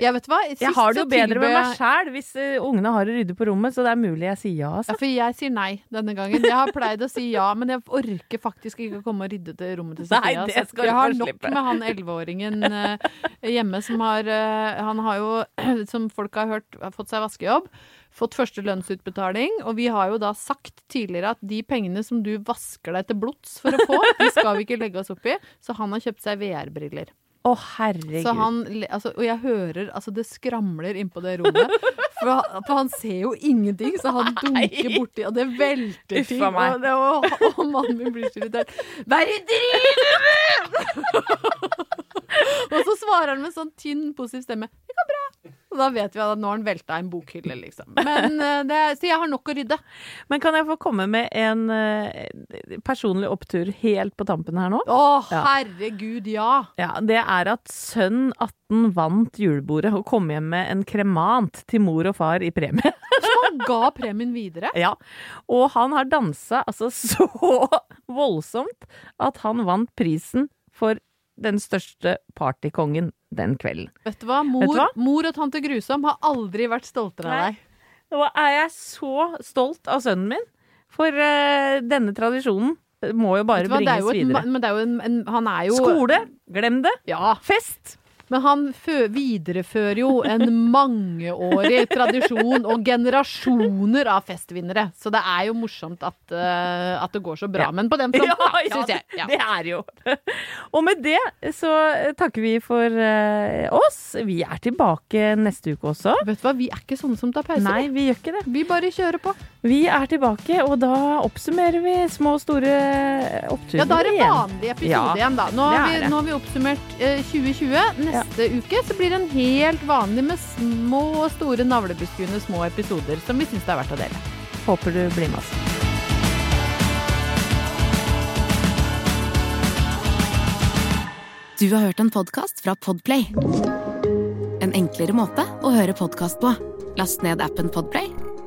Jeg 0.02 0.14
vet 0.16 0.26
hva? 0.30 0.38
Sist 0.50 0.62
jeg 0.64 0.74
har 0.76 0.94
det 0.96 1.02
jo 1.02 1.06
bedre 1.10 1.40
med 1.42 1.52
meg 1.54 1.74
sjæl 1.78 2.10
hvis 2.14 2.30
uh, 2.36 2.64
ungene 2.66 2.92
har 2.94 3.10
å 3.10 3.14
rydde 3.18 3.36
på 3.38 3.46
rommet, 3.48 3.74
så 3.76 3.84
det 3.86 3.92
er 3.92 4.00
mulig 4.00 4.26
jeg 4.30 4.40
sier 4.42 4.56
ja. 4.58 4.70
Ja, 4.74 4.82
Altså. 4.84 4.96
for 5.00 5.06
jeg 5.08 5.36
sier 5.38 5.52
nei 5.54 5.70
denne 5.92 6.14
gangen. 6.16 6.42
Jeg 6.44 6.54
har 6.56 6.72
pleid 6.74 7.02
å 7.04 7.08
si 7.10 7.26
ja, 7.32 7.46
men 7.58 7.72
jeg 7.74 7.82
orker 8.00 8.40
faktisk 8.42 8.80
ikke 8.84 9.00
å 9.00 9.04
komme 9.06 9.26
og 9.28 9.34
rydde 9.34 9.54
til 9.58 9.74
rommet 9.80 10.00
til 10.00 10.08
Nei, 10.14 10.34
det 10.34 10.54
altså. 10.56 10.64
skal 10.72 10.88
jeg 10.90 10.96
har 10.98 11.16
nok 11.18 11.30
slippe. 11.30 11.50
med 11.54 11.68
han 11.68 11.82
elleveåringen 11.90 12.64
uh, 12.64 13.10
hjemme 13.56 13.80
som 13.84 14.00
har 14.04 14.30
uh, 14.30 14.82
Han 14.90 15.02
har 15.06 15.20
jo, 15.20 15.30
som 15.92 16.08
folk 16.12 16.34
har 16.40 16.50
hørt, 16.56 16.80
har 16.82 16.94
fått 16.94 17.12
seg 17.12 17.22
vaskejobb. 17.24 17.68
Fått 18.14 18.36
første 18.38 18.62
lønnsutbetaling, 18.62 19.56
og 19.66 19.74
vi 19.80 19.88
har 19.90 20.12
jo 20.12 20.20
da 20.22 20.30
sagt 20.38 20.84
tidligere 20.92 21.32
at 21.34 21.40
de 21.42 21.62
pengene 21.66 22.02
som 22.06 22.20
du 22.22 22.36
vasker 22.46 22.94
deg 22.94 23.08
til 23.08 23.18
blods 23.24 23.56
for 23.64 23.74
å 23.74 23.86
få, 23.88 23.98
de 24.20 24.28
skal 24.36 24.54
vi 24.58 24.62
ikke 24.68 24.78
legge 24.78 25.00
oss 25.02 25.10
opp 25.10 25.26
i. 25.26 25.34
Så 25.58 25.74
han 25.80 25.90
har 25.96 26.04
kjøpt 26.04 26.22
seg 26.22 26.38
VR-briller. 26.38 27.10
Å, 27.44 27.50
herregud. 27.76 28.22
Så 28.24 28.32
han, 28.38 28.62
altså, 28.88 29.10
og 29.18 29.24
jeg 29.26 29.36
hører 29.42 29.90
altså 29.92 30.12
det 30.16 30.24
skramler 30.24 30.96
innpå 30.96 31.20
det 31.20 31.34
rommet. 31.42 31.74
For, 32.16 32.30
han- 32.30 32.64
for 32.64 32.78
han 32.78 32.88
ser 32.88 33.18
jo 33.26 33.34
ingenting, 33.36 33.98
så 34.00 34.14
han 34.16 34.30
dunker 34.40 34.94
borti, 34.94 35.26
og 35.28 35.34
det 35.36 35.44
velter 35.58 36.24
ting. 36.24 36.40
Og, 36.40 36.80
det, 36.80 36.94
og, 36.96 37.26
og 37.58 37.66
mannen 37.68 37.98
min 38.00 38.14
blir 38.16 38.30
så 38.32 38.40
irritert. 38.40 38.72
Hva 39.04 39.20
er 39.20 39.28
det 39.28 39.42
du 39.44 39.54
driver 39.60 40.24
med?! 40.24 42.00
og 42.74 42.80
så 42.88 42.96
svarer 43.02 43.34
han 43.34 43.42
med 43.44 43.54
sånn 43.54 43.72
tynn, 43.80 44.08
positiv 44.16 44.46
stemme. 44.46 44.68
Det 44.88 44.96
går 44.98 45.10
bra. 45.10 45.20
Og 45.74 45.80
da 45.80 45.88
vet 45.90 46.14
vi 46.14 46.20
at 46.22 46.38
nå 46.38 46.46
har 46.46 46.58
han 46.60 46.64
velta 46.66 46.96
en 47.02 47.08
bokhylle, 47.10 47.56
liksom. 47.58 47.96
Men, 47.98 48.36
eh, 48.46 48.60
det, 48.68 48.80
så 49.00 49.08
jeg 49.08 49.18
har 49.18 49.30
nok 49.30 49.50
å 49.50 49.56
rydde. 49.58 49.78
Men 50.30 50.42
kan 50.42 50.54
jeg 50.54 50.68
få 50.68 50.76
komme 50.80 51.06
med 51.10 51.28
en 51.34 51.64
uh, 51.66 52.78
personlig 52.86 53.28
opptur 53.32 53.72
helt 53.82 54.14
på 54.16 54.26
tampen 54.28 54.60
her 54.60 54.70
nå? 54.72 54.80
Å, 54.86 55.02
Ja. 55.32 55.42
herregud, 55.48 56.28
ja! 56.30 56.52
Ja, 56.80 56.92
Det 57.02 57.18
er 57.20 57.50
at 57.56 57.66
sønn 57.72 58.28
18 58.38 58.92
vant 58.96 59.38
julebordet 59.40 59.92
og 59.98 60.06
kom 60.08 60.30
hjem 60.32 60.46
med 60.54 60.70
en 60.70 60.84
kremant 60.88 61.64
til 61.70 61.82
mor 61.84 62.06
og 62.10 62.16
far 62.20 62.44
i 62.46 62.52
premie. 62.54 62.94
Han 63.44 63.58
ga 63.66 63.90
premien 63.94 64.32
videre. 64.34 64.70
Ja, 64.78 64.94
og 65.52 65.66
han 65.74 65.92
har 65.94 66.06
dansa 66.10 66.62
altså 66.66 66.88
så 66.90 67.26
voldsomt 68.10 68.86
at 69.22 69.38
han 69.44 69.62
vant 69.68 69.90
prisen 69.98 70.48
for 70.74 70.98
den 71.40 71.58
største 71.62 72.18
partykongen 72.38 73.10
den 73.34 73.56
kvelden. 73.60 73.90
Vet 74.06 74.20
du 74.22 74.28
hva? 74.28 74.42
Mor, 74.46 74.68
du 74.70 74.78
hva? 74.78 74.88
mor 74.98 75.26
og 75.26 75.34
tante 75.36 75.62
Grusom 75.64 76.06
har 76.06 76.20
aldri 76.24 76.68
vært 76.70 76.86
stoltere 76.88 77.30
av 77.30 77.46
deg. 77.48 77.62
Nå 78.14 78.22
er 78.30 78.50
jeg 78.60 78.72
så 78.76 79.28
stolt 79.42 79.90
av 79.90 80.04
sønnen 80.04 80.36
min, 80.36 80.48
for 80.94 81.10
uh, 81.10 81.80
denne 81.82 82.14
tradisjonen 82.14 82.76
må 83.12 83.34
jo 83.40 83.44
bare 83.48 83.68
hva? 83.68 83.80
Bringes 83.82 84.04
jo 84.04 84.12
et, 84.12 84.20
videre. 84.22 84.44
men 84.46 84.62
det 84.62 84.70
er 84.70 84.78
jo 84.78 84.84
en, 84.86 84.94
en 85.04 85.16
Han 85.34 85.50
er 85.50 85.66
jo 85.68 85.76
Skole, 85.80 86.20
glem 86.54 86.80
det. 86.86 86.92
Ja. 87.10 87.34
Fest. 87.44 87.98
Men 88.32 88.44
han 88.44 88.62
fø 88.72 89.04
viderefører 89.12 90.00
jo 90.00 90.10
en 90.26 90.44
mangeårig 90.72 91.84
tradisjon 91.90 92.64
og 92.64 92.84
generasjoner 92.86 94.08
av 94.10 94.24
festvinnere. 94.28 94.88
Så 94.98 95.12
det 95.14 95.20
er 95.20 95.48
jo 95.50 95.56
morsomt 95.58 96.04
at, 96.06 96.18
uh, 96.32 97.02
at 97.04 97.14
det 97.14 97.22
går 97.24 97.42
så 97.42 97.50
bra. 97.52 97.68
Ja. 97.68 97.74
Men 97.76 97.90
på 97.92 98.00
den 98.00 98.14
fronten, 98.14 98.32
Ja, 98.44 98.62
ja, 98.64 98.72
syns 98.74 98.92
jeg. 98.94 99.04
Ja. 99.18 99.28
det 99.30 99.40
er 99.40 99.70
jo. 99.74 99.82
Og 100.74 100.84
med 100.86 101.02
det 101.04 101.20
så 101.56 101.72
takker 102.18 102.44
vi 102.44 102.54
for 102.64 102.98
uh, 102.98 103.68
oss. 103.84 104.00
Vi 104.24 104.40
er 104.46 104.60
tilbake 104.64 105.34
neste 105.40 105.76
uke 105.76 105.92
også. 105.92 106.16
Vet 106.24 106.40
du 106.40 106.46
hva, 106.48 106.56
vi 106.56 106.70
er 106.72 106.80
ikke 106.84 106.98
sånne 107.00 107.20
som 107.20 107.34
tar 107.34 107.46
pauser. 107.46 107.66
Nei, 107.66 107.90
vi 107.92 108.08
gjør 108.08 108.22
ikke 108.22 108.38
det. 108.38 108.46
Vi 108.54 108.64
bare 108.68 108.94
kjører 108.94 109.22
på. 109.22 109.34
Vi 109.64 109.86
er 109.88 110.04
tilbake, 110.04 110.58
og 110.60 110.74
da 110.82 110.92
oppsummerer 111.24 111.80
vi 111.80 111.92
små 112.12 112.34
og 112.36 112.42
store 112.42 112.72
oppturer 113.48 113.78
igjen. 113.78 113.80
Ja, 113.80 113.86
da 113.88 113.96
er 113.96 114.08
det 114.10 114.16
vanlig 114.20 114.72
episode 114.74 114.90
Ja, 114.90 115.04
igjen, 115.16 115.38
da. 115.38 115.46
Nå 115.56 115.68
har, 115.72 115.86
vi, 115.88 116.00
nå 116.12 116.18
har 116.18 116.26
vi 116.26 116.34
oppsummert 116.36 116.92
eh, 116.98 117.22
2020. 117.30 118.02
Neste 118.10 118.48
uke 118.58 118.82
så 118.84 118.96
blir 118.98 119.14
det 119.14 119.20
en 119.22 119.30
helt 119.32 119.86
vanlig 119.88 120.26
med 120.28 120.42
små 120.42 121.00
og 121.22 121.30
store 121.38 121.64
navlebeskuende 121.64 122.42
små 122.44 122.60
episoder 122.68 123.24
som 123.24 123.40
vi 123.40 123.48
syns 123.48 123.64
det 123.64 123.72
er 123.72 123.80
verdt 123.80 123.96
å 123.96 124.00
dele. 124.02 124.20
Håper 124.66 124.98
du 124.98 125.00
blir 125.16 125.32
med 125.32 125.40
oss. 125.40 125.54
Du 131.56 131.70
har 131.72 131.86
hørt 131.88 132.04
en 132.04 132.12
podcast 132.12 132.60
fra 132.60 132.76
Podplay. 132.76 133.30
En 134.60 134.76
enklere 134.76 135.16
måte 135.16 135.48
å 135.64 135.72
høre 135.72 135.96
podcast 135.96 136.36
på. 136.44 136.52
Last 137.00 137.24
ned 137.24 137.40
appen 137.40 137.72
Podplay, 137.72 138.10